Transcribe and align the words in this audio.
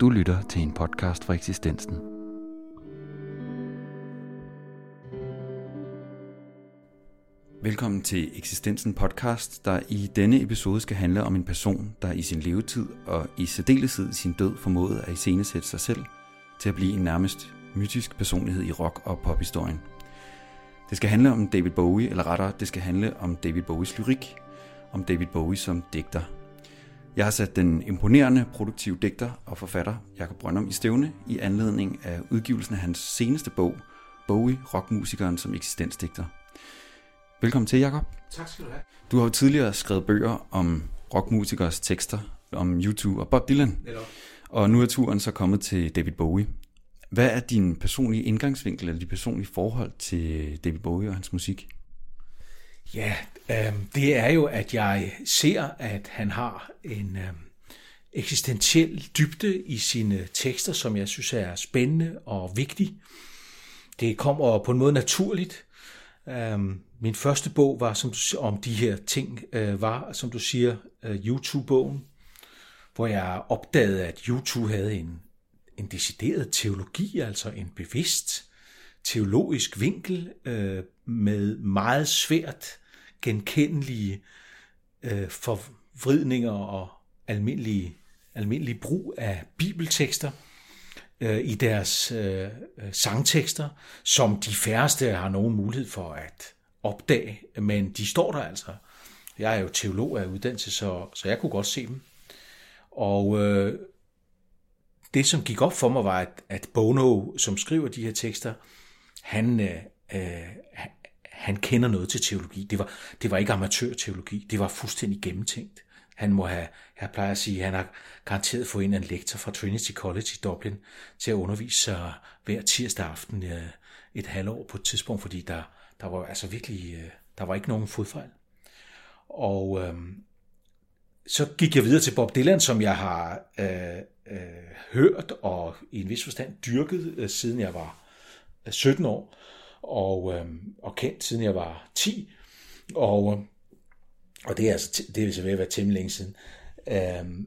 Du 0.00 0.10
lytter 0.10 0.42
til 0.42 0.62
en 0.62 0.72
podcast 0.72 1.24
fra 1.24 1.34
eksistensen. 1.34 1.94
Velkommen 7.62 8.02
til 8.02 8.38
Eksistensen 8.38 8.94
podcast, 8.94 9.64
der 9.64 9.80
i 9.88 10.10
denne 10.16 10.42
episode 10.42 10.80
skal 10.80 10.96
handle 10.96 11.24
om 11.24 11.34
en 11.34 11.44
person, 11.44 11.96
der 12.02 12.12
i 12.12 12.22
sin 12.22 12.40
levetid 12.40 12.86
og 13.06 13.26
i 13.36 13.46
særdeleshed 13.46 14.10
i 14.10 14.14
sin 14.14 14.32
død 14.32 14.56
formåede 14.56 15.02
at 15.02 15.12
iscenesætte 15.12 15.68
sig 15.68 15.80
selv 15.80 16.04
til 16.60 16.68
at 16.68 16.74
blive 16.74 16.92
en 16.92 17.04
nærmest 17.04 17.54
mytisk 17.74 18.16
personlighed 18.16 18.62
i 18.62 18.72
rock- 18.72 19.02
og 19.04 19.18
pophistorien. 19.18 19.80
Det 20.90 20.96
skal 20.96 21.10
handle 21.10 21.32
om 21.32 21.48
David 21.48 21.70
Bowie, 21.70 22.10
eller 22.10 22.26
rettere, 22.26 22.52
det 22.60 22.68
skal 22.68 22.82
handle 22.82 23.16
om 23.20 23.36
David 23.36 23.62
Bowies 23.62 23.98
lyrik, 23.98 24.34
om 24.92 25.04
David 25.04 25.26
Bowie 25.26 25.56
som 25.56 25.82
digter. 25.92 26.39
Jeg 27.20 27.26
har 27.26 27.30
sat 27.30 27.56
den 27.56 27.82
imponerende 27.82 28.44
produktive 28.52 28.98
digter 29.02 29.30
og 29.46 29.58
forfatter 29.58 29.94
Jakob 30.18 30.38
Brøndum 30.38 30.68
i 30.68 30.72
stævne 30.72 31.12
i 31.26 31.38
anledning 31.38 32.00
af 32.04 32.20
udgivelsen 32.30 32.74
af 32.74 32.80
hans 32.80 32.98
seneste 32.98 33.50
bog, 33.50 33.76
Bowie, 34.28 34.58
rockmusikeren 34.74 35.38
som 35.38 35.54
eksistensdigter. 35.54 36.24
Velkommen 37.42 37.66
til, 37.66 37.78
Jakob. 37.78 38.02
Tak 38.30 38.48
skal 38.48 38.64
du 38.64 38.70
have. 38.70 38.82
Du 39.10 39.16
har 39.16 39.24
jo 39.24 39.30
tidligere 39.30 39.72
skrevet 39.72 40.06
bøger 40.06 40.46
om 40.50 40.82
rockmusikers 41.14 41.80
tekster, 41.80 42.18
om 42.52 42.80
YouTube 42.80 43.20
og 43.20 43.28
Bob 43.28 43.48
Dylan. 43.48 43.78
Netop. 43.84 44.06
Og 44.48 44.70
nu 44.70 44.82
er 44.82 44.86
turen 44.86 45.20
så 45.20 45.30
kommet 45.30 45.60
til 45.60 45.96
David 45.96 46.12
Bowie. 46.12 46.46
Hvad 47.10 47.30
er 47.30 47.40
din 47.40 47.76
personlige 47.76 48.22
indgangsvinkel, 48.22 48.88
eller 48.88 49.00
dit 49.00 49.08
personlige 49.08 49.48
forhold 49.54 49.92
til 49.98 50.56
David 50.64 50.78
Bowie 50.78 51.08
og 51.08 51.14
hans 51.14 51.32
musik? 51.32 51.68
Ja, 52.94 53.16
øh, 53.50 53.72
det 53.94 54.16
er 54.16 54.28
jo, 54.28 54.44
at 54.44 54.74
jeg 54.74 55.12
ser, 55.24 55.68
at 55.78 56.08
han 56.08 56.30
har 56.30 56.70
en 56.84 57.16
øh, 57.16 57.32
eksistentiel 58.12 59.10
dybde 59.18 59.62
i 59.62 59.78
sine 59.78 60.28
tekster, 60.34 60.72
som 60.72 60.96
jeg 60.96 61.08
synes 61.08 61.32
er 61.32 61.54
spændende 61.54 62.18
og 62.26 62.52
vigtig. 62.56 62.94
Det 64.00 64.16
kommer 64.16 64.58
på 64.58 64.72
en 64.72 64.78
måde 64.78 64.92
naturligt. 64.92 65.64
Øh, 66.28 66.58
min 67.00 67.14
første 67.14 67.50
bog 67.50 67.80
var 67.80 67.94
som 67.94 68.10
du, 68.10 68.38
om 68.38 68.60
de 68.60 68.74
her 68.74 68.96
ting, 68.96 69.44
øh, 69.52 69.80
var, 69.80 70.12
som 70.12 70.30
du 70.30 70.38
siger, 70.38 70.76
øh, 71.02 71.26
YouTube-bogen, 71.26 72.04
hvor 72.94 73.06
jeg 73.06 73.42
opdagede, 73.48 74.06
at 74.06 74.18
YouTube 74.18 74.68
havde 74.68 74.94
en, 74.94 75.20
en 75.76 75.86
decideret 75.86 76.48
teologi, 76.52 77.20
altså 77.20 77.50
en 77.50 77.72
bevidst 77.76 78.49
teologisk 79.04 79.80
vinkel 79.80 80.32
øh, 80.44 80.82
med 81.04 81.58
meget 81.58 82.08
svært 82.08 82.66
genkendelige 83.22 84.22
øh, 85.02 85.28
forvridninger 85.28 86.52
og 86.52 86.88
almindelige, 87.28 87.96
almindelige 88.34 88.78
brug 88.78 89.14
af 89.18 89.44
bibeltekster 89.56 90.30
øh, 91.20 91.40
i 91.44 91.54
deres 91.54 92.12
øh, 92.12 92.48
øh, 92.78 92.92
sangtekster, 92.92 93.68
som 94.04 94.40
de 94.40 94.54
færreste 94.54 95.10
har 95.10 95.28
nogen 95.28 95.56
mulighed 95.56 95.88
for 95.88 96.12
at 96.12 96.54
opdage, 96.82 97.40
men 97.56 97.92
de 97.92 98.06
står 98.06 98.32
der 98.32 98.40
altså. 98.40 98.74
Jeg 99.38 99.56
er 99.56 99.60
jo 99.60 99.68
teolog 99.68 100.20
af 100.20 100.26
uddannelse, 100.26 100.70
så, 100.70 101.06
så 101.14 101.28
jeg 101.28 101.38
kunne 101.38 101.50
godt 101.50 101.66
se 101.66 101.86
dem. 101.86 102.00
Og 102.90 103.40
øh, 103.40 103.78
det, 105.14 105.26
som 105.26 105.44
gik 105.44 105.60
op 105.60 105.72
for 105.72 105.88
mig, 105.88 106.04
var, 106.04 106.20
at, 106.20 106.42
at 106.48 106.68
Bono, 106.74 107.36
som 107.36 107.56
skriver 107.56 107.88
de 107.88 108.02
her 108.02 108.12
tekster, 108.12 108.54
han, 109.22 109.60
øh, 109.60 109.82
øh, 110.14 110.48
han 111.24 111.56
kender 111.56 111.88
noget 111.88 112.08
til 112.08 112.20
teologi. 112.22 112.64
Det 112.64 112.78
var, 112.78 112.90
det 113.22 113.30
var 113.30 113.38
ikke 113.38 113.52
amatørteologi, 113.52 114.46
det 114.50 114.58
var 114.58 114.68
fuldstændig 114.68 115.22
gennemtænkt. 115.22 115.82
Han 116.16 116.32
må 116.32 116.46
have, 116.46 116.68
jeg 117.00 117.10
plejer 117.12 117.30
at 117.30 117.38
sige, 117.38 117.62
han 117.62 117.74
har 117.74 117.92
garanteret 118.24 118.66
fået 118.66 118.84
en 118.84 118.94
lektor 118.94 119.38
fra 119.38 119.50
Trinity 119.50 119.92
College 119.92 120.26
i 120.34 120.40
Dublin 120.44 120.76
til 121.18 121.30
at 121.30 121.34
undervise 121.34 121.78
sig 121.78 122.12
hver 122.44 122.62
tirsdag 122.62 123.06
aften 123.06 123.42
øh, 123.42 123.62
et 124.14 124.26
halvår 124.26 124.66
på 124.68 124.76
et 124.76 124.84
tidspunkt, 124.84 125.22
fordi 125.22 125.40
der, 125.40 125.62
der 126.00 126.06
var 126.06 126.26
altså 126.26 126.46
virkelig, 126.46 126.94
øh, 126.94 127.10
der 127.38 127.44
var 127.44 127.54
ikke 127.54 127.68
nogen 127.68 127.88
fodfejl. 127.88 128.28
Og 129.28 129.80
øh, 129.80 129.94
så 131.26 131.48
gik 131.58 131.76
jeg 131.76 131.84
videre 131.84 132.00
til 132.00 132.14
Bob 132.14 132.34
Dylan, 132.34 132.60
som 132.60 132.82
jeg 132.82 132.96
har 132.96 133.40
øh, 133.58 133.98
øh, 134.30 134.38
hørt 134.92 135.32
og 135.42 135.76
i 135.90 136.00
en 136.00 136.08
vis 136.08 136.24
forstand 136.24 136.56
dyrket, 136.66 137.14
øh, 137.16 137.28
siden 137.28 137.60
jeg 137.60 137.74
var 137.74 137.96
17 138.70 139.06
år 139.06 139.36
og, 139.82 140.34
øh, 140.34 140.46
og 140.82 140.96
kendt 140.96 141.24
siden 141.24 141.42
jeg 141.42 141.54
var 141.54 141.90
10. 141.94 142.30
Og, 142.94 143.32
øh, 143.32 143.38
og 144.44 144.56
det 144.56 144.68
er 144.68 144.72
altså 144.72 145.02
det 145.14 145.28
er 145.28 145.32
så 145.32 145.42
ved 145.42 145.52
at 145.52 145.58
være 145.58 145.70
temmelig 145.70 145.94
længe 145.94 146.10
siden. 146.10 146.36
Øh, 146.88 147.46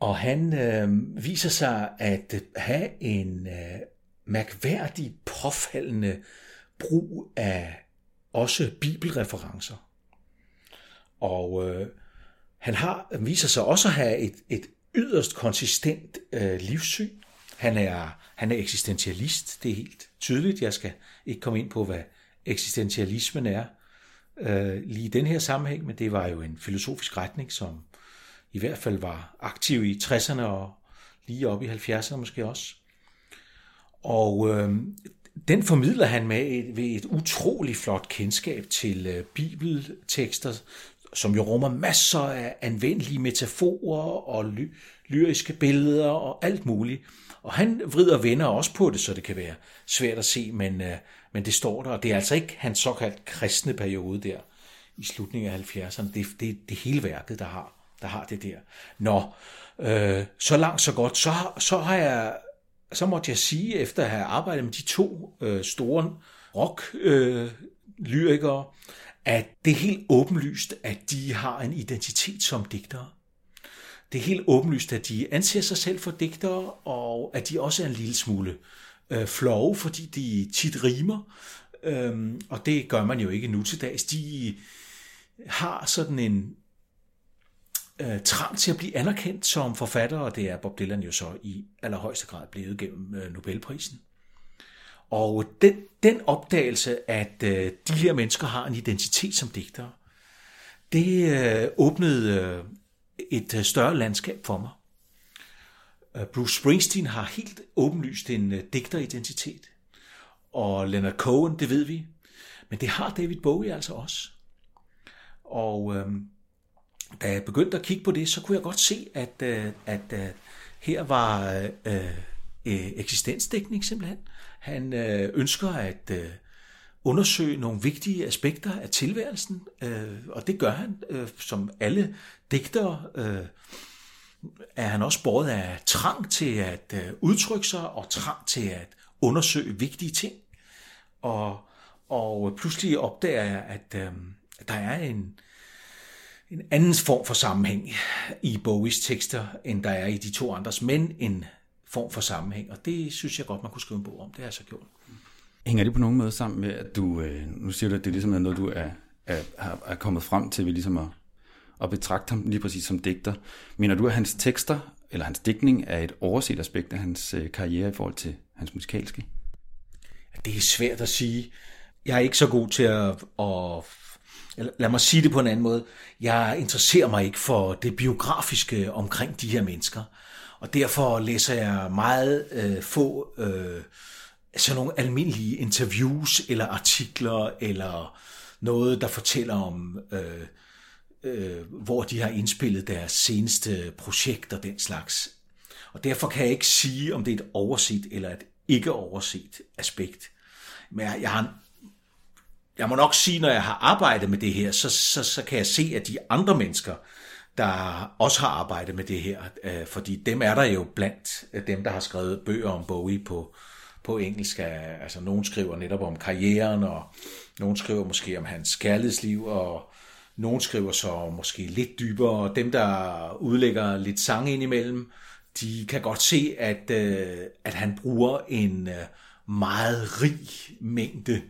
og 0.00 0.16
han 0.16 0.58
øh, 0.58 0.88
viser 1.24 1.48
sig 1.48 1.90
at 1.98 2.34
øh, 2.34 2.40
have 2.56 3.02
en 3.02 3.46
øh, 3.46 3.80
mærkværdig, 4.24 5.14
påfaldende 5.24 6.22
brug 6.78 7.32
af 7.36 7.86
også 8.32 8.70
bibelreferencer. 8.80 9.88
Og 11.20 11.68
øh, 11.68 11.86
han 12.58 12.74
har 12.74 13.16
viser 13.20 13.48
sig 13.48 13.64
også 13.64 13.88
at 13.88 13.94
have 13.94 14.18
et, 14.18 14.34
et 14.48 14.66
yderst 14.94 15.34
konsistent 15.34 16.18
øh, 16.32 16.60
livssyn. 16.60 17.22
Han 17.58 17.76
er, 17.76 18.08
han 18.34 18.52
er 18.52 18.56
eksistentialist, 18.56 19.62
det 19.62 19.70
er 19.70 19.74
helt 19.74 20.08
tydeligt. 20.20 20.62
Jeg 20.62 20.72
skal 20.72 20.92
ikke 21.26 21.40
komme 21.40 21.58
ind 21.58 21.70
på, 21.70 21.84
hvad 21.84 22.02
eksistentialismen 22.46 23.46
er 23.46 23.64
øh, 24.40 24.82
lige 24.86 25.04
i 25.04 25.08
den 25.08 25.26
her 25.26 25.38
sammenhæng, 25.38 25.86
men 25.86 25.96
det 25.96 26.12
var 26.12 26.26
jo 26.26 26.40
en 26.40 26.58
filosofisk 26.60 27.16
retning, 27.16 27.52
som 27.52 27.80
i 28.52 28.58
hvert 28.58 28.78
fald 28.78 28.98
var 28.98 29.36
aktiv 29.40 29.84
i 29.84 30.00
60'erne 30.04 30.40
og 30.40 30.72
lige 31.26 31.48
op 31.48 31.62
i 31.62 31.66
70'erne 31.68 32.16
måske 32.16 32.46
også. 32.46 32.74
Og 34.02 34.48
øh, 34.48 34.72
den 35.48 35.62
formidler 35.62 36.06
han 36.06 36.26
med 36.26 36.46
et, 36.46 36.76
ved 36.76 36.84
et 36.84 37.04
utrolig 37.04 37.76
flot 37.76 38.08
kendskab 38.08 38.66
til 38.70 39.06
øh, 39.06 39.24
bibeltekster, 39.24 40.52
som 41.14 41.34
jo 41.34 41.42
rummer 41.42 41.68
masser 41.68 42.20
af 42.20 42.56
anvendelige 42.62 43.18
metaforer 43.18 44.28
og 44.28 44.44
ly- 44.44 44.74
lyriske 45.08 45.52
billeder 45.52 46.08
og 46.08 46.44
alt 46.44 46.66
muligt. 46.66 47.02
Og 47.48 47.54
han 47.54 47.82
vrider 47.86 48.18
venner 48.18 48.46
også 48.46 48.74
på 48.74 48.90
det, 48.90 49.00
så 49.00 49.14
det 49.14 49.24
kan 49.24 49.36
være 49.36 49.54
svært 49.86 50.18
at 50.18 50.24
se, 50.24 50.52
men, 50.52 50.80
øh, 50.80 50.96
men 51.32 51.44
det 51.44 51.54
står 51.54 51.82
der, 51.82 51.90
og 51.90 52.02
det 52.02 52.10
er 52.10 52.14
altså 52.14 52.34
ikke 52.34 52.56
hans 52.58 52.78
såkaldt 52.78 53.24
kristne 53.24 53.74
periode 53.74 54.28
der 54.28 54.38
i 54.96 55.04
slutningen 55.04 55.52
af 55.52 55.58
70'erne. 55.58 56.12
Det, 56.14 56.26
det, 56.40 56.58
det 56.68 56.76
hele 56.76 57.02
værket, 57.02 57.38
der 57.38 57.44
har, 57.44 57.72
der 58.02 58.08
har 58.08 58.24
det 58.24 58.42
der. 58.42 58.56
Nå, 58.98 59.22
øh, 59.78 60.24
så 60.38 60.56
langt 60.56 60.80
så 60.80 60.92
godt. 60.92 61.16
Så, 61.16 61.32
så 61.58 61.78
har 61.78 61.96
jeg 61.96 62.36
så 62.92 63.06
måtte 63.06 63.30
jeg 63.30 63.38
sige, 63.38 63.74
efter 63.74 64.04
at 64.04 64.10
have 64.10 64.24
arbejdet 64.24 64.64
med 64.64 64.72
de 64.72 64.82
to 64.82 65.36
øh, 65.40 65.64
store 65.64 66.16
rock-lyrikere, 66.54 68.58
øh, 68.58 68.64
at 69.24 69.46
det 69.64 69.70
er 69.70 69.76
helt 69.76 70.06
åbenlyst, 70.08 70.74
at 70.82 70.98
de 71.10 71.34
har 71.34 71.60
en 71.60 71.72
identitet 71.72 72.42
som 72.42 72.64
digtere. 72.64 73.06
Det 74.12 74.18
er 74.18 74.22
helt 74.22 74.44
åbenlyst, 74.46 74.92
at 74.92 75.08
de 75.08 75.34
anser 75.34 75.60
sig 75.60 75.76
selv 75.76 75.98
for 75.98 76.10
digtere, 76.10 76.70
og 76.70 77.07
at 77.26 77.48
de 77.48 77.60
også 77.60 77.82
er 77.82 77.86
en 77.86 77.92
lille 77.92 78.14
smule 78.14 78.58
øh, 79.10 79.26
flove, 79.26 79.76
fordi 79.76 80.06
de 80.06 80.50
tit 80.54 80.84
rimer. 80.84 81.34
Øhm, 81.82 82.40
og 82.48 82.66
det 82.66 82.88
gør 82.88 83.04
man 83.04 83.20
jo 83.20 83.28
ikke 83.28 83.48
nu 83.48 83.62
til 83.62 83.80
dags. 83.80 84.04
De 84.04 84.54
har 85.46 85.86
sådan 85.86 86.18
en 86.18 86.56
øh, 88.00 88.22
trang 88.22 88.58
til 88.58 88.70
at 88.70 88.76
blive 88.76 88.96
anerkendt 88.96 89.46
som 89.46 89.74
forfatter, 89.74 90.18
og 90.18 90.36
det 90.36 90.50
er 90.50 90.56
Bob 90.56 90.78
Dylan 90.78 91.02
jo 91.02 91.12
så 91.12 91.32
i 91.42 91.64
allerhøjeste 91.82 92.26
grad 92.26 92.46
blevet 92.46 92.78
gennem 92.78 93.14
øh, 93.14 93.32
Nobelprisen. 93.32 94.00
Og 95.10 95.44
den, 95.62 95.76
den 96.02 96.20
opdagelse, 96.26 97.10
at 97.10 97.42
øh, 97.44 97.72
de 97.88 97.92
her 97.92 98.12
mennesker 98.12 98.46
har 98.46 98.66
en 98.66 98.74
identitet 98.74 99.34
som 99.34 99.48
digtere, 99.48 99.90
det 100.92 101.30
øh, 101.30 101.68
åbnede 101.76 102.40
øh, 102.40 102.64
et 103.30 103.54
øh, 103.54 103.62
større 103.62 103.96
landskab 103.96 104.46
for 104.46 104.58
mig. 104.58 104.70
Øh, 106.16 106.26
Bruce 106.26 106.60
Springsteen 106.60 107.06
har 107.06 107.24
helt 107.24 107.60
åbenlyst 107.76 108.30
en 108.30 108.52
øh, 108.52 108.62
digteridentitet, 108.72 109.70
og 110.52 110.88
Leonard 110.88 111.16
Cohen, 111.16 111.58
det 111.58 111.70
ved 111.70 111.84
vi, 111.84 112.06
men 112.70 112.80
det 112.80 112.88
har 112.88 113.14
David 113.14 113.40
Bowie 113.40 113.74
altså 113.74 113.92
også. 113.92 114.28
Og 115.44 115.96
øh, 115.96 116.06
da 117.22 117.32
jeg 117.32 117.44
begyndte 117.44 117.78
at 117.78 117.84
kigge 117.84 118.04
på 118.04 118.10
det, 118.10 118.28
så 118.28 118.42
kunne 118.42 118.54
jeg 118.54 118.62
godt 118.62 118.80
se, 118.80 119.08
at, 119.14 119.42
øh, 119.42 119.72
at 119.86 120.12
øh, 120.12 120.28
her 120.80 121.02
var 121.02 121.52
øh, 121.84 122.04
øh, 122.64 122.92
eksistensdækning 122.96 123.84
simpelthen. 123.84 124.18
Han 124.58 124.92
øh, 124.92 125.30
ønsker 125.34 125.68
at 125.68 126.10
øh, 126.10 126.30
undersøge 127.04 127.56
nogle 127.56 127.82
vigtige 127.82 128.26
aspekter 128.26 128.80
af 128.80 128.90
tilværelsen, 128.90 129.62
øh, 129.82 130.18
og 130.28 130.46
det 130.46 130.58
gør 130.58 130.70
han, 130.70 131.02
øh, 131.10 131.28
som 131.38 131.70
alle 131.80 132.16
digtere. 132.50 133.02
Øh, 133.14 133.46
er 134.76 134.86
han 134.86 135.02
også 135.02 135.22
båret 135.22 135.48
af 135.48 135.80
trang 135.86 136.30
til 136.30 136.54
at 136.54 136.94
øh, 136.94 137.12
udtrykke 137.20 137.66
sig 137.66 137.90
og 137.90 138.08
trang 138.10 138.46
til 138.46 138.68
at 138.68 138.88
undersøge 139.20 139.78
vigtige 139.78 140.10
ting. 140.10 140.34
Og, 141.22 141.60
og 142.08 142.54
pludselig 142.56 142.98
opdager 142.98 143.44
jeg, 143.44 143.64
at 143.68 143.94
øh, 143.94 144.12
der 144.68 144.74
er 144.74 144.98
en, 144.98 145.38
en 146.50 146.62
anden 146.70 146.94
form 146.94 147.26
for 147.26 147.34
sammenhæng 147.34 147.90
i 148.42 148.58
Bowies 148.64 149.00
tekster, 149.00 149.46
end 149.64 149.82
der 149.82 149.90
er 149.90 150.06
i 150.06 150.18
de 150.18 150.32
to 150.32 150.54
andres, 150.54 150.82
men 150.82 151.16
en 151.18 151.44
form 151.86 152.10
for 152.10 152.20
sammenhæng, 152.20 152.70
og 152.70 152.84
det 152.84 153.12
synes 153.12 153.38
jeg 153.38 153.46
godt, 153.46 153.62
man 153.62 153.72
kunne 153.72 153.80
skrive 153.80 153.98
en 153.98 154.04
bog 154.04 154.20
om. 154.20 154.30
Det 154.30 154.36
har 154.36 154.44
jeg 154.44 154.52
så 154.52 154.64
gjort. 154.64 154.82
Hænger 155.66 155.84
det 155.84 155.92
på 155.92 155.98
nogen 155.98 156.16
måde 156.16 156.30
sammen 156.30 156.60
med, 156.60 156.72
at 156.72 156.96
du, 156.96 157.20
øh, 157.20 157.42
nu 157.56 157.70
siger 157.70 157.90
du, 157.90 157.96
at 157.96 158.04
det 158.04 158.12
ligesom 158.12 158.34
er 158.34 158.38
noget, 158.38 158.58
du 158.58 158.68
er, 158.68 158.90
er, 159.26 159.42
er 159.86 159.94
kommet 159.94 160.22
frem 160.22 160.50
til 160.50 160.66
ved 160.66 160.72
ligesom 160.72 160.98
at, 160.98 161.06
at 161.82 161.90
betragte 161.90 162.30
ham 162.30 162.42
lige 162.46 162.60
præcis 162.60 162.84
som 162.84 162.98
digter. 162.98 163.34
Mener 163.76 163.94
du, 163.94 164.06
at 164.06 164.12
hans 164.12 164.34
tekster, 164.34 164.78
eller 165.10 165.24
hans 165.24 165.38
digtning, 165.38 165.84
er 165.86 165.98
et 165.98 166.12
overset 166.20 166.60
aspekt 166.60 166.92
af 166.92 166.98
hans 166.98 167.34
øh, 167.34 167.50
karriere 167.50 167.88
i 167.88 167.92
forhold 167.92 168.14
til 168.14 168.36
hans 168.56 168.74
musikalske? 168.74 169.26
Det 170.44 170.56
er 170.56 170.60
svært 170.60 171.00
at 171.00 171.08
sige. 171.08 171.52
Jeg 172.06 172.14
er 172.14 172.20
ikke 172.20 172.38
så 172.38 172.46
god 172.46 172.68
til 172.68 172.82
at, 172.82 173.10
at 173.38 173.84
lad 174.78 174.88
mig 174.88 175.00
sige 175.00 175.22
det 175.22 175.30
på 175.30 175.40
en 175.40 175.46
anden 175.46 175.62
måde. 175.62 175.84
Jeg 176.20 176.56
interesserer 176.58 177.08
mig 177.08 177.24
ikke 177.24 177.38
for 177.38 177.74
det 177.74 177.96
biografiske 177.96 178.92
omkring 178.92 179.40
de 179.40 179.48
her 179.48 179.62
mennesker. 179.62 180.02
Og 180.60 180.74
derfor 180.74 181.18
læser 181.18 181.54
jeg 181.54 181.90
meget 181.94 182.46
øh, 182.52 182.82
få 182.82 183.28
øh, 183.38 183.82
sådan 184.56 184.76
nogle 184.76 184.92
almindelige 185.00 185.56
interviews 185.56 186.40
eller 186.48 186.66
artikler 186.66 187.50
eller 187.60 188.18
noget, 188.60 189.00
der 189.00 189.08
fortæller 189.08 189.54
om, 189.54 189.98
øh, 190.12 190.46
øh, 191.22 191.72
hvor 191.82 192.02
de 192.02 192.20
har 192.20 192.28
indspillet 192.28 192.86
deres 192.86 193.12
seneste 193.12 193.92
projekt 193.96 194.52
og 194.52 194.62
den 194.62 194.78
slags. 194.78 195.30
Og 195.92 196.04
derfor 196.04 196.28
kan 196.28 196.42
jeg 196.42 196.52
ikke 196.52 196.66
sige, 196.66 197.14
om 197.14 197.24
det 197.24 197.30
er 197.30 197.44
et 197.44 197.50
overset 197.54 198.06
eller 198.10 198.30
et 198.30 198.44
ikke 198.68 198.92
overset 198.92 199.60
aspekt. 199.78 200.30
Men 200.90 201.06
jeg, 201.06 201.18
jeg 201.20 201.30
har 201.30 201.54
jeg 202.78 202.88
må 202.88 202.94
nok 202.94 203.14
sige, 203.14 203.40
når 203.40 203.48
jeg 203.48 203.62
har 203.62 203.78
arbejdet 203.80 204.30
med 204.30 204.38
det 204.38 204.52
her, 204.52 204.72
så, 204.72 204.90
så, 204.90 205.22
så 205.22 205.44
kan 205.44 205.58
jeg 205.58 205.66
se, 205.66 205.92
at 205.96 206.06
de 206.06 206.18
andre 206.30 206.58
mennesker, 206.58 206.94
der 207.58 208.02
også 208.18 208.40
har 208.40 208.48
arbejdet 208.48 208.94
med 208.94 209.04
det 209.04 209.20
her, 209.22 209.42
øh, 209.64 209.86
fordi 209.86 210.16
dem 210.16 210.42
er 210.42 210.54
der 210.54 210.64
jo 210.64 210.86
blandt 210.94 211.44
øh, 211.52 211.66
dem, 211.66 211.84
der 211.84 211.90
har 211.90 212.00
skrevet 212.00 212.42
bøger 212.46 212.70
om 212.70 212.84
Bowie 212.84 213.24
på, 213.24 213.54
på 214.04 214.18
engelsk. 214.18 214.58
Altså, 214.58 215.20
nogen 215.20 215.44
skriver 215.44 215.76
netop 215.76 216.02
om 216.02 216.16
karrieren, 216.16 216.84
og 216.84 217.02
nogen 217.58 217.76
skriver 217.76 218.04
måske 218.04 218.38
om 218.38 218.44
hans 218.44 218.76
kærlighedsliv, 218.76 219.44
og 219.44 219.92
nogen 220.38 220.60
skriver 220.60 220.92
så 220.92 221.30
måske 221.36 221.66
lidt 221.66 221.98
dybere, 221.98 222.30
og 222.30 222.56
dem, 222.56 222.72
der 222.72 223.36
udlægger 223.40 223.96
lidt 223.96 224.20
sang 224.20 224.50
indimellem, 224.50 225.10
de 225.60 225.86
kan 225.88 226.02
godt 226.02 226.22
se, 226.22 226.54
at, 226.58 226.90
øh, 226.90 227.38
at 227.64 227.74
han 227.74 227.98
bruger 228.02 228.38
en 228.48 228.88
øh, 228.88 229.04
meget 229.54 230.22
rig 230.22 230.38
mængde 230.80 231.42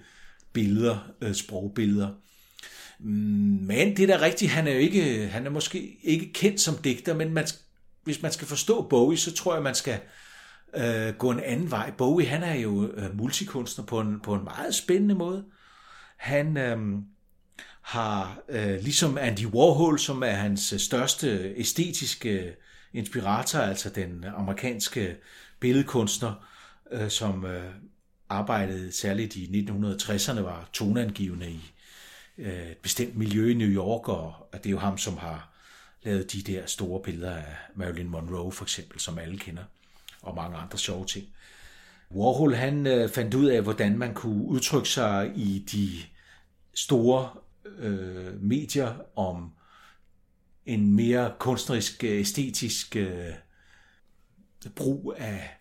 billeder, 0.53 0.99
øh, 1.21 1.35
sprogbilleder. 1.35 2.09
Mm, 3.01 3.09
men 3.63 3.97
det 3.97 4.11
er 4.11 4.19
da 4.19 4.25
rigtigt, 4.25 4.51
han 4.51 4.67
er 4.67 4.73
jo 4.73 4.79
ikke, 4.79 5.29
han 5.29 5.47
er 5.47 5.51
måske 5.51 5.99
ikke 6.03 6.33
kendt 6.33 6.61
som 6.61 6.77
digter, 6.77 7.15
men 7.15 7.33
man, 7.33 7.47
hvis 8.05 8.23
man 8.23 8.33
skal 8.33 8.49
forstå 8.49 8.89
Bowie, 8.89 9.19
så 9.19 9.35
tror 9.35 9.55
jeg, 9.55 9.63
man 9.63 9.75
skal 9.75 10.01
øh, 10.77 11.15
gå 11.15 11.31
en 11.31 11.41
anden 11.41 11.71
vej. 11.71 11.93
Bowie, 11.99 12.27
han 12.27 12.43
er 12.43 12.55
jo 12.55 12.93
øh, 12.93 13.17
multikunstner 13.17 13.85
på 13.85 14.01
en, 14.01 14.21
på 14.21 14.35
en 14.35 14.45
meget 14.45 14.75
spændende 14.75 15.15
måde. 15.15 15.45
Han 16.17 16.57
øh, 16.57 16.79
har, 17.83 18.39
øh, 18.49 18.81
ligesom 18.81 19.19
Andy 19.19 19.47
Warhol, 19.47 19.99
som 19.99 20.23
er 20.23 20.31
hans 20.31 20.73
øh, 20.73 20.79
største 20.79 21.55
æstetiske 21.57 22.31
øh, 22.31 22.53
inspirator, 22.93 23.59
altså 23.59 23.91
den 23.91 24.25
amerikanske 24.37 25.17
billedkunstner, 25.61 26.35
øh, 26.93 27.11
som 27.11 27.45
øh, 27.45 27.71
arbejdede 28.29 28.93
særligt 28.93 29.37
i 29.37 29.67
1960'erne, 29.71 30.41
var 30.41 30.69
toneangivende 30.73 31.51
i 31.51 31.73
øh, 32.39 32.71
et 32.71 32.77
bestemt 32.77 33.17
miljø 33.17 33.51
i 33.51 33.55
New 33.55 33.69
York, 33.69 34.09
og 34.09 34.35
det 34.53 34.67
er 34.67 34.71
jo 34.71 34.79
ham, 34.79 34.99
som 34.99 35.17
har 35.17 35.49
lavet 36.03 36.33
de 36.33 36.43
der 36.43 36.67
store 36.67 37.03
billeder 37.03 37.37
af 37.37 37.57
Marilyn 37.75 38.09
Monroe 38.09 38.53
for 38.53 38.65
eksempel, 38.65 39.01
som 39.01 39.19
alle 39.19 39.39
kender, 39.39 39.65
og 40.23 40.35
mange 40.35 40.57
andre 40.57 40.79
sjove 40.79 41.07
ting. 41.07 41.27
Warhol 42.11 42.55
han 42.55 42.87
øh, 42.87 43.11
fandt 43.11 43.35
ud 43.35 43.47
af, 43.47 43.63
hvordan 43.63 43.99
man 43.99 44.15
kunne 44.15 44.45
udtrykke 44.45 44.89
sig 44.89 45.33
i 45.37 45.59
de 45.73 45.91
store 46.75 47.31
øh, 47.79 48.43
medier 48.43 48.95
om 49.17 49.53
en 50.67 50.95
mere 50.95 51.33
kunstnerisk, 51.39 52.05
øh, 52.05 52.21
æstetisk 52.21 52.97
øh, 52.97 53.33
brug 54.77 55.15
af, 55.17 55.59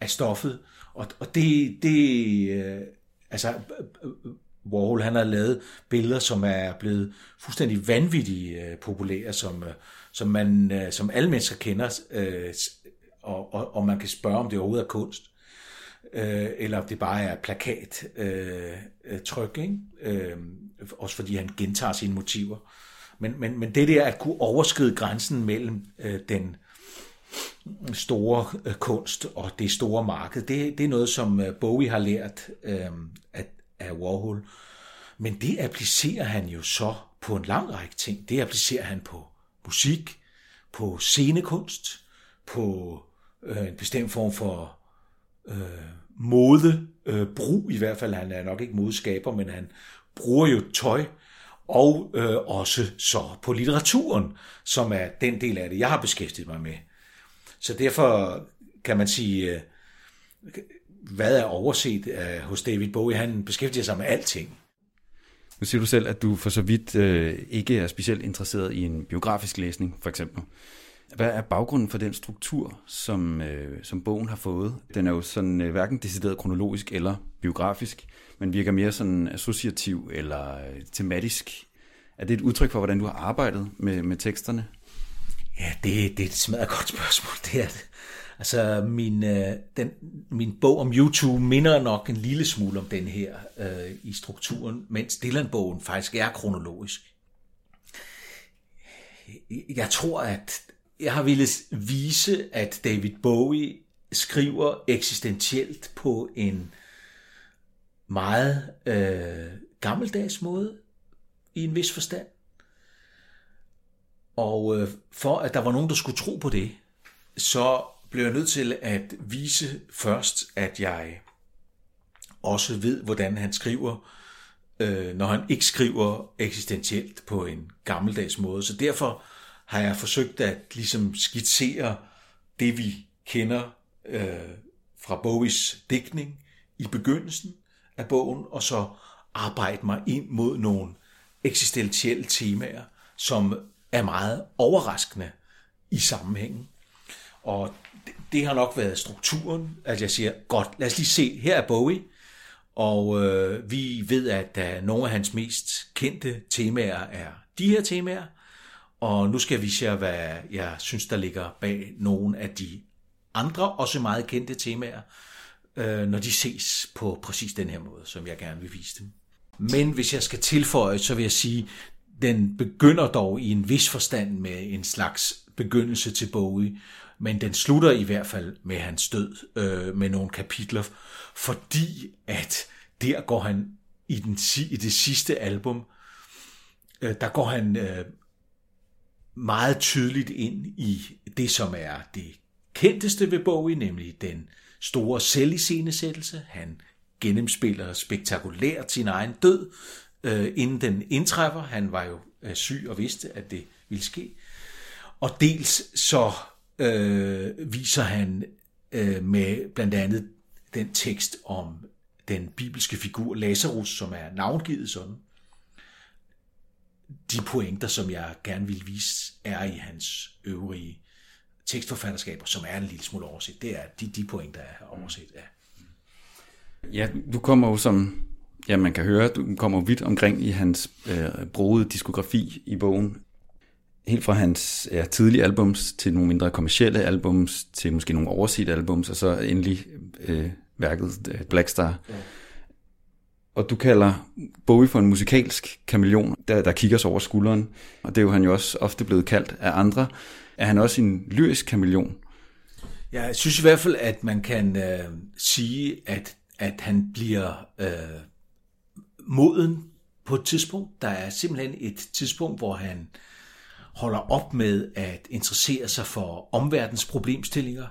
af 0.00 0.10
stoffet, 0.10 0.58
og, 0.94 1.06
og 1.18 1.34
det, 1.34 1.78
det 1.82 2.50
øh, 2.50 2.80
altså, 3.30 3.48
øh, 3.48 4.10
øh, 4.24 4.32
Warhol 4.72 5.02
han 5.02 5.14
har 5.14 5.24
lavet 5.24 5.60
billeder, 5.88 6.18
som 6.18 6.44
er 6.44 6.72
blevet 6.80 7.14
fuldstændig 7.38 7.88
vanvittigt 7.88 8.58
øh, 8.58 8.78
populære, 8.78 9.32
som, 9.32 9.62
øh, 9.62 9.72
som, 10.12 10.28
man, 10.28 10.72
øh, 10.72 10.92
som 10.92 11.10
alle 11.10 11.30
mennesker 11.30 11.56
kender, 11.56 12.00
øh, 12.10 12.54
og, 13.22 13.54
og, 13.54 13.74
og 13.76 13.86
man 13.86 13.98
kan 13.98 14.08
spørge, 14.08 14.36
om 14.36 14.50
det 14.50 14.58
overhovedet 14.58 14.84
er 14.84 14.88
kunst, 14.88 15.30
øh, 16.12 16.50
eller 16.58 16.78
om 16.78 16.86
det 16.86 16.98
bare 16.98 17.22
er 17.22 17.36
plakat 17.36 18.04
øh, 18.16 18.72
øh, 19.04 19.20
tryk, 19.20 19.58
ikke? 19.58 19.78
Øh, 20.00 20.36
også 20.98 21.16
fordi 21.16 21.36
han 21.36 21.50
gentager 21.56 21.92
sine 21.92 22.14
motiver. 22.14 22.56
Men, 23.18 23.34
men, 23.40 23.58
men 23.58 23.74
det 23.74 23.88
der 23.88 24.04
at 24.04 24.18
kunne 24.18 24.40
overskride 24.40 24.96
grænsen 24.96 25.44
mellem 25.44 25.84
øh, 25.98 26.20
den 26.28 26.56
store 27.92 28.46
øh, 28.64 28.74
kunst 28.74 29.26
og 29.34 29.50
det 29.58 29.70
store 29.70 30.04
marked. 30.04 30.42
Det, 30.42 30.78
det 30.78 30.84
er 30.84 30.88
noget, 30.88 31.08
som 31.08 31.40
øh, 31.40 31.54
Bowie 31.54 31.90
har 31.90 31.98
lært 31.98 32.50
øh, 32.62 32.86
at, 33.32 33.46
af 33.78 33.92
Warhol. 33.92 34.44
Men 35.18 35.40
det 35.40 35.56
applicerer 35.60 36.24
han 36.24 36.46
jo 36.46 36.62
så 36.62 36.94
på 37.20 37.36
en 37.36 37.44
lang 37.44 37.74
række 37.74 37.94
ting. 37.94 38.28
Det 38.28 38.40
applicerer 38.40 38.84
han 38.84 39.00
på 39.00 39.26
musik, 39.64 40.20
på 40.72 40.98
scenekunst, 40.98 42.04
på 42.46 43.02
øh, 43.42 43.68
en 43.68 43.76
bestemt 43.76 44.10
form 44.10 44.32
for 44.32 44.78
øh, 45.48 45.56
mode, 46.16 46.86
øh, 47.06 47.26
brug 47.36 47.70
i 47.70 47.78
hvert 47.78 47.96
fald. 47.96 48.14
Han 48.14 48.32
er 48.32 48.42
nok 48.42 48.60
ikke 48.60 48.76
modeskaber, 48.76 49.32
men 49.32 49.48
han 49.48 49.70
bruger 50.14 50.46
jo 50.46 50.60
tøj, 50.74 51.04
og 51.68 52.10
øh, 52.14 52.36
også 52.36 52.82
så 52.98 53.18
på 53.42 53.52
litteraturen, 53.52 54.32
som 54.64 54.92
er 54.92 55.08
den 55.20 55.40
del 55.40 55.58
af 55.58 55.70
det, 55.70 55.78
jeg 55.78 55.88
har 55.88 56.00
beskæftiget 56.00 56.48
mig 56.48 56.60
med. 56.60 56.74
Så 57.58 57.74
derfor 57.74 58.40
kan 58.84 58.96
man 58.96 59.08
sige, 59.08 59.54
øh, 59.54 59.60
hvad 61.02 61.38
er 61.38 61.44
overset 61.44 62.06
øh, 62.06 62.40
hos 62.40 62.62
David 62.62 62.92
Bowie? 62.92 63.16
Han 63.16 63.44
beskæftiger 63.44 63.84
sig 63.84 63.98
med 63.98 64.06
alting. 64.06 64.58
Nu 65.60 65.66
siger 65.66 65.80
du 65.80 65.86
selv, 65.86 66.08
at 66.08 66.22
du 66.22 66.36
for 66.36 66.50
så 66.50 66.62
vidt 66.62 66.94
øh, 66.94 67.38
ikke 67.50 67.78
er 67.78 67.86
specielt 67.86 68.22
interesseret 68.22 68.72
i 68.72 68.84
en 68.84 69.04
biografisk 69.04 69.58
læsning, 69.58 69.98
for 70.02 70.08
eksempel. 70.08 70.42
Hvad 71.16 71.30
er 71.30 71.40
baggrunden 71.40 71.88
for 71.88 71.98
den 71.98 72.14
struktur, 72.14 72.80
som, 72.86 73.40
øh, 73.40 73.84
som 73.84 74.04
bogen 74.04 74.28
har 74.28 74.36
fået? 74.36 74.74
Den 74.94 75.06
er 75.06 75.10
jo 75.10 75.22
sådan 75.22 75.60
øh, 75.60 75.70
hverken 75.70 75.98
decideret 75.98 76.38
kronologisk 76.38 76.92
eller 76.92 77.16
biografisk, 77.40 78.06
men 78.38 78.52
virker 78.52 78.72
mere 78.72 78.92
sådan 78.92 79.28
associativ 79.28 80.10
eller 80.12 80.54
øh, 80.54 80.82
tematisk. 80.92 81.50
Er 82.18 82.24
det 82.24 82.34
et 82.34 82.40
udtryk 82.40 82.70
for, 82.70 82.78
hvordan 82.78 82.98
du 82.98 83.04
har 83.04 83.12
arbejdet 83.12 83.70
med, 83.78 84.02
med 84.02 84.16
teksterne? 84.16 84.66
Ja, 85.60 85.72
det, 85.84 86.16
det 86.16 86.22
er 86.22 86.26
et 86.26 86.34
smadret 86.34 86.68
godt 86.68 86.88
spørgsmål. 86.88 87.32
Det 87.52 87.62
er 87.62 87.68
det. 87.68 87.88
Altså, 88.38 88.84
min, 88.88 89.24
øh, 89.24 89.56
den, 89.76 89.90
min 90.30 90.56
bog 90.60 90.78
om 90.78 90.92
YouTube 90.92 91.40
minder 91.40 91.82
nok 91.82 92.10
en 92.10 92.16
lille 92.16 92.44
smule 92.44 92.80
om 92.80 92.86
den 92.86 93.08
her 93.08 93.34
øh, 93.58 93.90
i 94.02 94.12
strukturen, 94.12 94.86
mens 94.88 95.16
Dylan-bogen 95.16 95.80
faktisk 95.80 96.14
er 96.14 96.28
kronologisk. 96.28 97.00
Jeg 99.76 99.90
tror, 99.90 100.20
at 100.20 100.62
jeg 101.00 101.14
har 101.14 101.22
ville 101.22 101.46
vise, 101.70 102.54
at 102.54 102.80
David 102.84 103.12
Bowie 103.22 103.76
skriver 104.12 104.74
eksistentielt 104.86 105.92
på 105.94 106.28
en 106.34 106.74
meget 108.08 108.72
øh, 108.86 109.58
gammeldags 109.80 110.42
måde, 110.42 110.78
i 111.54 111.64
en 111.64 111.74
vis 111.74 111.92
forstand. 111.92 112.26
Og 114.36 114.80
øh, 114.80 114.88
for 115.12 115.38
at 115.38 115.54
der 115.54 115.60
var 115.60 115.72
nogen, 115.72 115.88
der 115.88 115.94
skulle 115.94 116.16
tro 116.16 116.36
på 116.36 116.50
det, 116.50 116.70
så 117.36 117.84
blev 118.10 118.24
jeg 118.24 118.32
nødt 118.32 118.48
til 118.48 118.78
at 118.82 119.14
vise 119.20 119.80
først, 119.90 120.44
at 120.56 120.80
jeg 120.80 121.20
også 122.42 122.76
ved, 122.76 123.02
hvordan 123.02 123.38
han 123.38 123.52
skriver, 123.52 124.10
øh, 124.80 125.16
når 125.16 125.26
han 125.26 125.40
ikke 125.48 125.64
skriver 125.64 126.34
eksistentielt 126.38 127.26
på 127.26 127.46
en 127.46 127.70
gammeldags 127.84 128.38
måde. 128.38 128.62
Så 128.62 128.76
derfor 128.76 129.22
har 129.64 129.80
jeg 129.80 129.96
forsøgt 129.96 130.40
at 130.40 130.58
ligesom 130.74 131.14
skitsere 131.14 131.96
det, 132.60 132.78
vi 132.78 133.06
kender 133.26 133.70
øh, 134.04 134.50
fra 135.00 135.16
Bowies 135.22 135.84
digtning 135.90 136.38
i 136.78 136.86
begyndelsen 136.86 137.54
af 137.96 138.08
bogen, 138.08 138.44
og 138.50 138.62
så 138.62 138.88
arbejde 139.34 139.86
mig 139.86 140.02
ind 140.06 140.28
mod 140.28 140.58
nogle 140.58 140.94
eksistentielle 141.44 142.24
temaer, 142.24 142.82
som 143.16 143.58
er 143.92 144.02
meget 144.02 144.44
overraskende 144.58 145.30
i 145.90 145.98
sammenhængen. 145.98 146.68
Og 147.42 147.74
det, 148.06 148.14
det 148.32 148.46
har 148.46 148.54
nok 148.54 148.76
været 148.76 148.98
strukturen, 148.98 149.76
at 149.84 150.00
jeg 150.00 150.10
siger, 150.10 150.32
godt, 150.48 150.68
lad 150.78 150.86
os 150.86 150.98
lige 150.98 151.06
se, 151.06 151.38
her 151.38 151.56
er 151.56 151.66
Bowie, 151.66 152.02
og 152.74 153.24
øh, 153.24 153.70
vi 153.70 154.04
ved, 154.08 154.28
at 154.28 154.54
der 154.54 154.80
nogle 154.80 155.04
af 155.04 155.10
hans 155.10 155.34
mest 155.34 155.94
kendte 155.94 156.40
temaer 156.50 156.98
er 156.98 157.30
de 157.58 157.68
her 157.68 157.82
temaer, 157.82 158.22
og 159.04 159.30
nu 159.30 159.38
skal 159.38 159.54
jeg 159.54 159.62
vise 159.62 159.84
jer, 159.84 159.96
hvad 159.96 160.36
jeg 160.50 160.76
synes, 160.78 161.06
der 161.06 161.16
ligger 161.16 161.50
bag 161.60 161.92
nogle 161.98 162.38
af 162.38 162.50
de 162.50 162.80
andre, 163.34 163.72
også 163.72 164.00
meget 164.00 164.26
kendte 164.26 164.54
temaer, 164.54 165.00
øh, 165.76 166.08
når 166.08 166.18
de 166.18 166.32
ses 166.32 166.86
på 166.94 167.18
præcis 167.22 167.52
den 167.52 167.70
her 167.70 167.78
måde, 167.78 168.00
som 168.04 168.26
jeg 168.26 168.38
gerne 168.38 168.60
vil 168.60 168.72
vise 168.72 168.98
dem. 168.98 169.12
Men 169.58 169.90
hvis 169.90 170.14
jeg 170.14 170.22
skal 170.22 170.38
tilføje, 170.38 170.98
så 170.98 171.14
vil 171.14 171.22
jeg 171.22 171.32
sige, 171.32 171.68
den 172.22 172.56
begynder 172.56 173.12
dog 173.12 173.40
i 173.40 173.50
en 173.50 173.68
vis 173.68 173.88
forstand 173.88 174.38
med 174.38 174.72
en 174.72 174.84
slags 174.84 175.34
begyndelse 175.56 176.10
til 176.10 176.28
Bowie, 176.32 176.80
men 177.18 177.40
den 177.40 177.54
slutter 177.54 177.90
i 177.90 178.02
hvert 178.02 178.26
fald 178.26 178.56
med 178.62 178.78
hans 178.78 179.08
død, 179.08 179.36
øh, 179.56 179.96
med 179.96 180.08
nogle 180.08 180.28
kapitler, 180.28 180.82
fordi 181.36 182.10
at 182.26 182.66
der 183.00 183.20
går 183.20 183.40
han 183.40 183.68
i, 184.08 184.20
den, 184.20 184.38
i 184.70 184.76
det 184.76 184.92
sidste 184.92 185.38
album, 185.38 185.84
øh, 187.00 187.14
der 187.20 187.28
går 187.28 187.44
han 187.44 187.76
øh, 187.76 188.04
meget 189.34 189.78
tydeligt 189.78 190.30
ind 190.30 190.66
i 190.66 191.02
det, 191.36 191.50
som 191.50 191.74
er 191.76 191.96
det 192.14 192.40
kendteste 192.74 193.30
ved 193.30 193.38
Bowie, 193.38 193.76
nemlig 193.76 194.16
den 194.20 194.48
store 194.80 195.20
selviscenesættelse. 195.20 196.42
Han 196.48 196.80
gennemspiller 197.20 197.92
spektakulært 197.92 198.92
sin 198.92 199.08
egen 199.08 199.32
død, 199.42 199.70
øh, 200.24 200.52
inden 200.56 200.80
den 200.80 201.02
indtræffer. 201.10 201.62
Han 201.62 201.92
var 201.92 202.04
jo 202.04 202.18
øh, 202.42 202.54
syg 202.54 202.86
og 202.88 202.98
vidste, 202.98 203.36
at 203.36 203.50
det 203.50 203.64
ville 203.88 204.04
ske. 204.04 204.34
Og 205.20 205.36
dels 205.40 206.00
så 206.00 206.32
øh, 206.78 207.72
viser 207.72 208.02
han 208.02 208.44
øh, 208.92 209.24
med 209.24 209.74
blandt 209.74 209.94
andet 209.94 210.28
den 210.74 210.92
tekst 210.92 211.36
om 211.44 211.78
den 212.28 212.48
bibelske 212.56 212.96
figur 212.96 213.34
Lazarus, 213.34 213.88
som 213.98 214.12
er 214.12 214.34
navngivet 214.34 214.90
sådan. 214.90 215.16
De 217.32 217.38
pointer, 217.46 217.88
som 217.88 218.10
jeg 218.10 218.34
gerne 218.44 218.66
vil 218.66 218.82
vise, 218.86 219.32
er 219.44 219.64
i 219.64 219.76
hans 219.76 220.30
øvrige 220.44 221.00
tekstforfatterskaber, 221.66 222.44
som 222.44 222.64
er 222.68 222.76
en 222.76 222.82
lille 222.84 223.04
smule 223.04 223.26
overset. 223.26 223.62
Det 223.62 223.78
er 223.78 223.82
de, 224.00 224.06
de 224.06 224.24
pointer, 224.24 224.60
har 224.78 224.86
overset. 224.86 225.26
Ja. 225.34 225.40
ja, 226.92 227.08
du 227.32 227.38
kommer 227.38 227.68
jo 227.68 227.76
som, 227.76 228.24
ja 228.68 228.76
man 228.76 228.92
kan 228.92 229.04
høre, 229.04 229.28
du 229.28 229.56
kommer 229.56 229.80
vidt 229.80 230.02
omkring 230.02 230.42
i 230.42 230.50
hans 230.50 230.90
øh, 231.10 231.46
brugede 231.46 231.88
diskografi 231.88 232.62
i 232.66 232.76
bogen. 232.76 233.16
Helt 234.06 234.24
fra 234.24 234.32
hans 234.32 234.88
ja, 234.92 235.04
tidlige 235.04 235.44
albums 235.44 235.92
til 235.92 236.14
nogle 236.14 236.28
mindre 236.28 236.50
kommercielle 236.50 237.02
albums, 237.02 237.64
til 237.64 237.92
måske 237.92 238.12
nogle 238.12 238.28
overset 238.28 238.68
albums, 238.68 239.10
og 239.10 239.16
så 239.16 239.38
endelig 239.38 239.86
øh, 240.20 240.50
værket 240.78 241.28
øh, 241.28 241.42
Blackstar. 241.42 241.98
Ja. 242.08 242.14
Og 243.54 243.70
du 243.70 243.76
kalder 243.76 244.28
Bowie 244.66 244.88
for 244.88 244.98
en 244.98 245.06
musikalsk 245.06 245.80
kameleon, 245.86 246.36
der, 246.48 246.62
der 246.62 246.72
kigger 246.72 246.98
sig 246.98 247.10
over 247.10 247.18
skulderen. 247.18 247.68
Og 248.02 248.14
det 248.14 248.20
er 248.20 248.22
jo 248.22 248.30
han 248.30 248.44
jo 248.44 248.52
også 248.52 248.78
ofte 248.80 249.04
blevet 249.04 249.26
kaldt 249.26 249.56
af 249.60 249.78
andre. 249.78 250.06
Er 250.56 250.66
han 250.66 250.78
også 250.78 251.00
en 251.00 251.24
lyrisk 251.30 251.66
kameleon? 251.66 252.16
Jeg 253.12 253.36
synes 253.36 253.58
i 253.58 253.62
hvert 253.62 253.78
fald, 253.78 253.96
at 253.96 254.24
man 254.24 254.42
kan 254.42 254.76
øh, 254.76 255.04
sige, 255.36 255.96
at, 256.06 256.36
at 256.58 256.80
han 256.80 257.12
bliver 257.12 257.66
øh, 257.78 257.88
moden 259.26 259.84
på 260.24 260.34
et 260.34 260.44
tidspunkt. 260.44 261.02
Der 261.02 261.08
er 261.08 261.30
simpelthen 261.30 261.74
et 261.80 262.08
tidspunkt, 262.12 262.60
hvor 262.60 262.74
han 262.74 263.08
holder 263.94 264.18
op 264.18 264.54
med 264.54 264.90
at 264.94 265.26
interessere 265.30 265.88
sig 265.88 266.06
for 266.06 266.54
omverdens 266.54 267.04
problemstillinger 267.04 267.86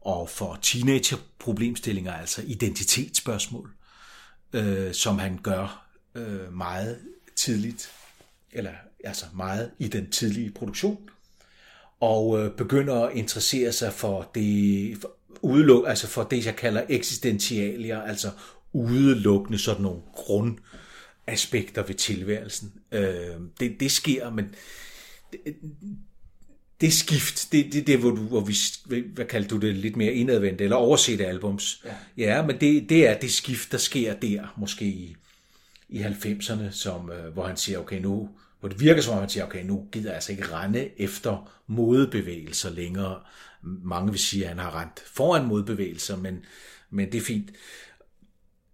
og 0.00 0.28
for 0.28 0.58
teenager-problemstillinger, 0.62 2.12
altså 2.12 2.42
identitetsspørgsmål, 2.46 3.75
øh, 4.52 4.94
som 4.94 5.18
han 5.18 5.38
gør 5.42 5.86
øh, 6.14 6.52
meget 6.52 6.98
tidligt, 7.36 7.90
eller 8.52 8.72
altså 9.04 9.26
meget 9.34 9.70
i 9.78 9.88
den 9.88 10.10
tidlige 10.10 10.50
produktion 10.50 11.10
og 12.00 12.40
øh, 12.40 12.56
begynder 12.56 12.94
at 12.94 13.16
interessere 13.16 13.72
sig 13.72 13.92
for 13.92 14.30
det, 14.34 14.98
for, 15.00 15.10
udeluk, 15.42 15.88
altså 15.88 16.06
for 16.06 16.22
det, 16.22 16.46
jeg 16.46 16.56
kalder 16.56 16.84
eksistentialier, 16.88 18.02
altså 18.02 18.30
udelukkende 18.72 19.58
sådan 19.58 19.82
nogle 19.82 20.00
grundaspekter 20.14 21.82
ved 21.82 21.94
tilværelsen. 21.94 22.72
Øh, 22.92 23.36
det, 23.60 23.80
det 23.80 23.92
sker, 23.92 24.30
men 24.30 24.54
det, 26.80 26.92
skift, 26.92 27.48
det 27.52 27.66
er 27.66 27.70
det, 27.70 27.86
det, 27.86 27.98
hvor, 27.98 28.10
du, 28.10 28.22
hvor 28.22 28.40
vi, 28.40 28.54
hvad 29.00 29.24
kalder 29.24 29.48
du 29.48 29.56
det, 29.56 29.74
lidt 29.74 29.96
mere 29.96 30.12
indadvendt, 30.12 30.60
eller 30.60 30.76
overset 30.76 31.20
albums. 31.20 31.84
Ja, 31.84 31.94
ja 32.16 32.46
men 32.46 32.60
det, 32.60 32.88
det 32.88 33.08
er 33.08 33.18
det 33.18 33.32
skift, 33.32 33.72
der 33.72 33.78
sker 33.78 34.14
der, 34.14 34.54
måske 34.56 34.84
i, 34.84 35.16
i 35.88 36.02
90'erne, 36.02 36.70
som, 36.70 37.10
øh, 37.10 37.32
hvor 37.32 37.46
han 37.46 37.56
siger, 37.56 37.78
okay, 37.78 38.00
nu, 38.00 38.30
hvor 38.60 38.68
det 38.68 38.80
virker 38.80 39.02
som 39.02 39.14
om, 39.14 39.20
man 39.20 39.28
siger, 39.28 39.46
okay, 39.46 39.64
nu 39.64 39.88
gider 39.92 40.06
jeg 40.06 40.14
altså 40.14 40.32
ikke 40.32 40.52
rende 40.52 40.90
efter 41.00 41.52
modebevægelser 41.66 42.70
længere. 42.70 43.20
Mange 43.62 44.10
vil 44.10 44.20
sige, 44.20 44.42
at 44.42 44.48
han 44.48 44.58
har 44.58 44.80
rendt 44.80 45.02
foran 45.06 45.46
modbevægelser, 45.46 46.16
men, 46.16 46.44
men 46.90 47.12
det 47.12 47.18
er 47.18 47.22
fint. 47.22 47.50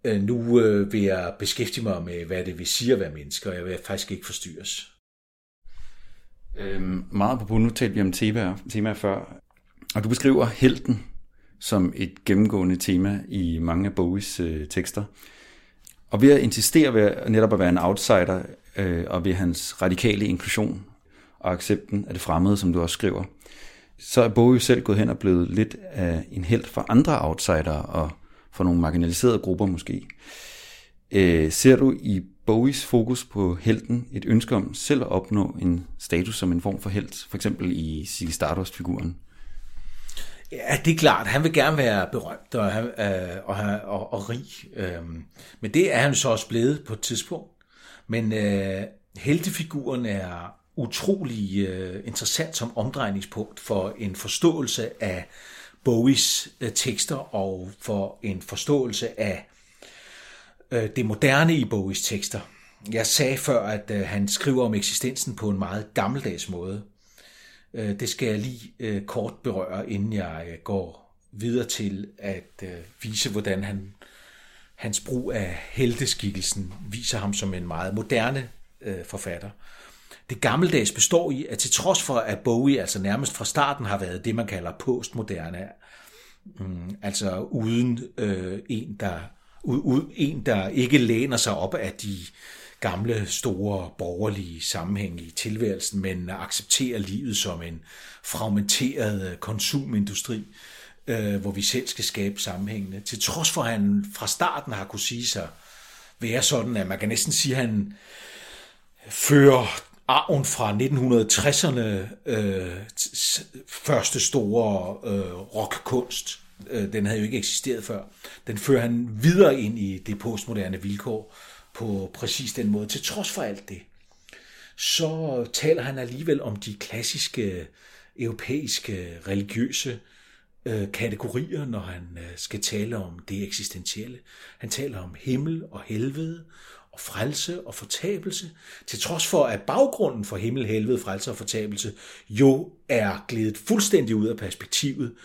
Øh, 0.03 0.21
nu 0.21 0.59
øh, 0.59 0.93
vil 0.93 1.01
jeg 1.01 1.33
beskæftige 1.39 1.83
mig 1.83 2.03
med, 2.03 2.25
hvad 2.25 2.45
det 2.45 2.59
vil 2.59 2.67
sige 2.67 2.93
at 2.93 2.99
være 2.99 3.13
menneske, 3.13 3.49
og 3.49 3.55
jeg 3.55 3.65
vil 3.65 3.79
faktisk 3.85 4.11
ikke 4.11 4.25
forstyrres. 4.25 4.92
Øhm, 6.59 7.05
meget 7.11 7.39
på 7.47 7.57
nu 7.57 7.69
talte 7.69 7.95
vi 7.95 8.01
om 8.01 8.11
temaer, 8.11 8.55
temaer 8.69 8.93
før, 8.93 9.39
og 9.95 10.03
du 10.03 10.09
beskriver 10.09 10.45
helten 10.45 11.03
som 11.59 11.93
et 11.95 12.25
gennemgående 12.25 12.75
tema 12.75 13.19
i 13.27 13.59
mange 13.61 13.85
af 13.89 13.95
Bowies 13.95 14.39
øh, 14.39 14.67
tekster. 14.67 15.03
Og 16.09 16.21
ved 16.21 16.31
at 16.31 16.39
insistere 16.39 16.93
ved 16.93 17.11
netop 17.29 17.53
at 17.53 17.59
være 17.59 17.69
en 17.69 17.77
outsider, 17.77 18.41
øh, 18.77 19.05
og 19.07 19.25
ved 19.25 19.33
hans 19.33 19.81
radikale 19.81 20.25
inklusion 20.25 20.85
og 21.39 21.51
accepten 21.51 22.05
af 22.07 22.13
det 22.13 22.21
fremmede, 22.21 22.57
som 22.57 22.73
du 22.73 22.81
også 22.81 22.93
skriver, 22.93 23.23
så 23.99 24.21
er 24.21 24.27
Bowie 24.27 24.59
selv 24.59 24.81
gået 24.81 24.97
hen 24.97 25.09
og 25.09 25.19
blevet 25.19 25.49
lidt 25.49 25.75
af 25.91 26.23
en 26.31 26.43
held 26.43 26.63
for 26.63 26.85
andre 26.89 27.21
outsider 27.21 27.77
og 27.77 28.11
for 28.51 28.63
nogle 28.63 28.81
marginaliserede 28.81 29.39
grupper 29.39 29.65
måske. 29.65 30.07
Øh, 31.11 31.51
ser 31.51 31.75
du 31.75 31.93
i 32.01 32.21
Bowies 32.45 32.85
fokus 32.85 33.23
på 33.23 33.55
helten 33.55 34.07
et 34.13 34.25
ønske 34.25 34.55
om 34.55 34.73
selv 34.73 35.01
at 35.01 35.07
opnå 35.07 35.57
en 35.61 35.87
status 35.99 36.37
som 36.37 36.51
en 36.51 36.61
form 36.61 36.81
for 36.81 36.89
helt, 36.89 37.27
for 37.29 37.37
eksempel 37.37 37.71
i 37.71 38.05
Ziggy 38.05 38.31
Stardust-figuren? 38.31 39.17
Ja, 40.51 40.77
det 40.85 40.93
er 40.93 40.97
klart. 40.97 41.27
Han 41.27 41.43
vil 41.43 41.53
gerne 41.53 41.77
være 41.77 42.07
berømt 42.11 42.55
og, 42.55 42.71
øh, 42.71 43.37
og, 43.45 43.55
og, 43.83 44.13
og 44.13 44.29
rig. 44.29 44.45
Øh, 44.75 45.01
men 45.61 45.73
det 45.73 45.93
er 45.93 45.97
han 45.97 46.15
så 46.15 46.29
også 46.29 46.47
blevet 46.47 46.83
på 46.87 46.93
et 46.93 46.99
tidspunkt. 46.99 47.51
Men 48.07 48.33
øh, 48.33 48.83
heltefiguren 49.17 50.05
er 50.05 50.55
utrolig 50.75 51.67
øh, 51.67 52.01
interessant 52.05 52.55
som 52.55 52.77
omdrejningspunkt 52.77 53.59
for 53.59 53.95
en 53.97 54.15
forståelse 54.15 55.03
af 55.03 55.25
Bowies 55.83 56.49
øh, 56.61 56.71
tekster 56.71 57.35
og 57.35 57.71
for 57.79 58.19
en 58.23 58.41
forståelse 58.41 59.19
af 59.19 59.49
øh, 60.73 60.89
det 60.95 61.05
moderne 61.05 61.55
i 61.55 61.65
Bowies 61.65 62.01
tekster. 62.01 62.39
Jeg 62.91 63.07
sagde 63.07 63.37
før, 63.37 63.65
at 63.67 63.91
øh, 63.91 64.07
han 64.07 64.27
skriver 64.27 64.65
om 64.65 64.73
eksistensen 64.73 65.35
på 65.35 65.49
en 65.49 65.59
meget 65.59 65.93
gammeldags 65.93 66.49
måde. 66.49 66.83
Øh, 67.73 67.99
det 67.99 68.09
skal 68.09 68.27
jeg 68.27 68.39
lige 68.39 68.73
øh, 68.79 69.05
kort 69.05 69.33
berøre, 69.43 69.89
inden 69.89 70.13
jeg 70.13 70.45
øh, 70.49 70.57
går 70.63 71.15
videre 71.31 71.67
til 71.67 72.07
at 72.17 72.63
øh, 72.63 72.69
vise, 73.01 73.29
hvordan 73.29 73.63
han 73.63 73.93
hans 74.75 74.99
brug 74.99 75.31
af 75.33 75.59
helteskikkelsen 75.71 76.73
viser 76.89 77.17
ham 77.17 77.33
som 77.33 77.53
en 77.53 77.67
meget 77.67 77.93
moderne 77.93 78.49
øh, 78.81 79.05
forfatter. 79.05 79.49
Det 80.29 80.41
gammeldags 80.41 80.91
består 80.91 81.31
i, 81.31 81.45
at 81.45 81.57
til 81.57 81.71
trods 81.71 82.01
for, 82.01 82.15
at 82.15 82.39
Bowie 82.39 82.79
altså 82.79 82.99
nærmest 82.99 83.33
fra 83.33 83.45
starten 83.45 83.85
har 83.85 83.97
været 83.97 84.25
det, 84.25 84.35
man 84.35 84.47
kalder 84.47 84.71
postmoderne, 84.79 85.67
mm, 86.59 86.95
altså 87.01 87.39
uden 87.39 87.99
øh, 88.17 88.59
en, 88.69 88.95
der, 88.99 89.19
en, 90.15 90.45
der 90.45 90.67
ikke 90.67 90.97
læner 90.97 91.37
sig 91.37 91.57
op 91.57 91.75
af 91.75 91.93
de 91.93 92.17
gamle, 92.79 93.27
store, 93.27 93.89
borgerlige 93.97 94.61
sammenhæng 94.61 95.21
i 95.21 95.31
tilværelsen, 95.31 96.01
men 96.01 96.29
accepterer 96.29 96.99
livet 96.99 97.37
som 97.37 97.61
en 97.61 97.81
fragmenteret 98.23 99.31
øh, 99.31 99.37
konsumindustri, 99.37 100.43
øh, 101.07 101.35
hvor 101.35 101.51
vi 101.51 101.61
selv 101.61 101.87
skal 101.87 102.03
skabe 102.03 102.41
sammenhængene. 102.41 102.99
Til 102.99 103.21
trods 103.21 103.49
for, 103.49 103.63
at 103.63 103.71
han 103.71 104.05
fra 104.15 104.27
starten 104.27 104.73
har 104.73 104.85
kunne 104.85 104.99
sige 104.99 105.27
sig 105.27 105.47
være 106.19 106.43
sådan, 106.43 106.77
at 106.77 106.87
man 106.87 106.99
kan 106.99 107.09
næsten 107.09 107.31
sige, 107.31 107.55
at 107.55 107.61
han 107.61 107.93
fører 109.09 109.81
arven 110.07 110.45
fra 110.45 110.71
1960'erne 110.71 112.15
øh, 112.25 112.77
første 113.67 114.19
store 114.19 114.97
øh, 115.11 115.33
rockkunst. 115.33 116.42
Øh, 116.69 116.93
den 116.93 117.05
havde 117.05 117.19
jo 117.19 117.25
ikke 117.25 117.37
eksisteret 117.37 117.83
før. 117.83 118.03
Den 118.47 118.57
fører 118.57 118.81
han 118.81 119.09
videre 119.21 119.59
ind 119.59 119.79
i 119.79 119.97
det 119.97 120.19
postmoderne 120.19 120.81
vilkår 120.81 121.35
på 121.73 122.11
præcis 122.13 122.53
den 122.53 122.69
måde. 122.69 122.87
Til 122.87 123.03
trods 123.03 123.29
for 123.29 123.41
alt 123.41 123.69
det, 123.69 123.79
så 124.77 125.45
taler 125.53 125.81
han 125.81 125.99
alligevel 125.99 126.41
om 126.41 126.55
de 126.55 126.73
klassiske 126.73 127.67
europæiske 128.19 129.17
religiøse 129.27 129.99
øh, 130.65 130.91
kategorier, 130.91 131.65
når 131.65 131.79
han 131.79 132.03
øh, 132.17 132.29
skal 132.35 132.61
tale 132.61 132.97
om 132.97 133.19
det 133.29 133.43
eksistentielle. 133.43 134.19
Han 134.57 134.69
taler 134.69 134.99
om 134.99 135.15
himmel 135.19 135.63
og 135.71 135.81
helvede, 135.85 136.43
og 136.91 136.99
frelse 136.99 137.67
og 137.67 137.75
fortabelse, 137.75 138.51
til 138.87 138.99
trods 138.99 139.27
for 139.27 139.45
at 139.45 139.61
baggrunden 139.61 140.25
for 140.25 140.37
himmel, 140.37 140.65
helvede, 140.65 140.99
frelse 140.99 141.31
og 141.31 141.37
fortabelse 141.37 141.93
jo 142.29 142.71
er 142.89 143.25
glædet 143.27 143.57
fuldstændig 143.57 144.15
ud 144.15 144.27
af 144.27 144.37
perspektivet 144.37 145.15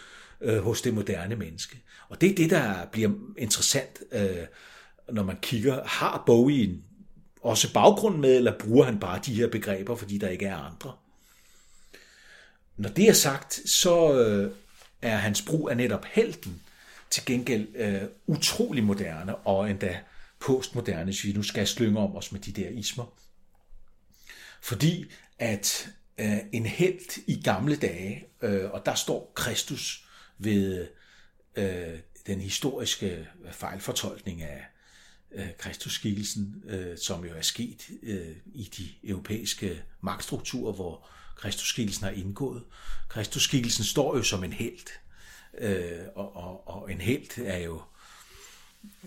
øh, 0.40 0.58
hos 0.58 0.82
det 0.82 0.94
moderne 0.94 1.36
menneske. 1.36 1.82
Og 2.08 2.20
det 2.20 2.30
er 2.30 2.34
det, 2.34 2.50
der 2.50 2.86
bliver 2.86 3.10
interessant, 3.38 3.98
øh, 4.12 4.46
når 5.08 5.22
man 5.22 5.36
kigger, 5.42 5.84
har 5.84 6.22
Bowie 6.26 6.78
også 7.42 7.72
baggrund 7.72 8.18
med, 8.18 8.36
eller 8.36 8.58
bruger 8.58 8.84
han 8.84 9.00
bare 9.00 9.20
de 9.26 9.34
her 9.34 9.48
begreber, 9.48 9.96
fordi 9.96 10.18
der 10.18 10.28
ikke 10.28 10.46
er 10.46 10.56
andre? 10.56 10.92
Når 12.76 12.88
det 12.88 13.08
er 13.08 13.12
sagt, 13.12 13.60
så 13.66 14.14
øh, 14.14 14.52
er 15.02 15.16
hans 15.16 15.42
brug 15.42 15.70
af 15.70 15.76
netop 15.76 16.04
helten 16.04 16.62
til 17.10 17.24
gengæld 17.26 17.68
øh, 17.74 18.02
utrolig 18.26 18.84
moderne, 18.84 19.34
og 19.36 19.70
endda 19.70 20.00
postmoderne, 20.40 21.04
hvis 21.04 21.24
vi 21.24 21.32
nu 21.32 21.42
skal 21.42 21.66
slynge 21.66 22.00
om 22.00 22.16
os 22.16 22.32
med 22.32 22.40
de 22.40 22.52
der 22.52 22.68
ismer. 22.68 23.04
Fordi 24.60 25.04
at 25.38 25.88
øh, 26.18 26.38
en 26.52 26.66
helt 26.66 27.18
i 27.26 27.42
gamle 27.42 27.76
dage, 27.76 28.26
øh, 28.42 28.70
og 28.70 28.86
der 28.86 28.94
står 28.94 29.32
Kristus 29.34 30.07
ved 30.38 30.88
øh, 31.56 31.98
den 32.26 32.40
historiske 32.40 33.26
øh, 33.44 33.52
fejlfortolkning 33.52 34.42
af 34.42 34.64
øh, 35.32 35.48
Kristusskikkelsen, 35.58 36.62
øh, 36.68 36.98
som 36.98 37.24
jo 37.24 37.34
er 37.34 37.42
sket 37.42 37.90
øh, 38.02 38.36
i 38.54 38.70
de 38.76 39.08
europæiske 39.08 39.82
magtstrukturer, 40.00 40.72
hvor 40.72 41.08
Kristusskikkelsen 41.36 42.04
har 42.04 42.10
indgået. 42.10 42.64
Kristusskikkelsen 43.08 43.84
står 43.84 44.16
jo 44.16 44.22
som 44.22 44.44
en 44.44 44.52
helt, 44.52 44.90
øh, 45.58 46.00
og, 46.16 46.36
og, 46.36 46.68
og 46.68 46.92
en 46.92 47.00
helt 47.00 47.38
er 47.38 47.58
jo 47.58 47.82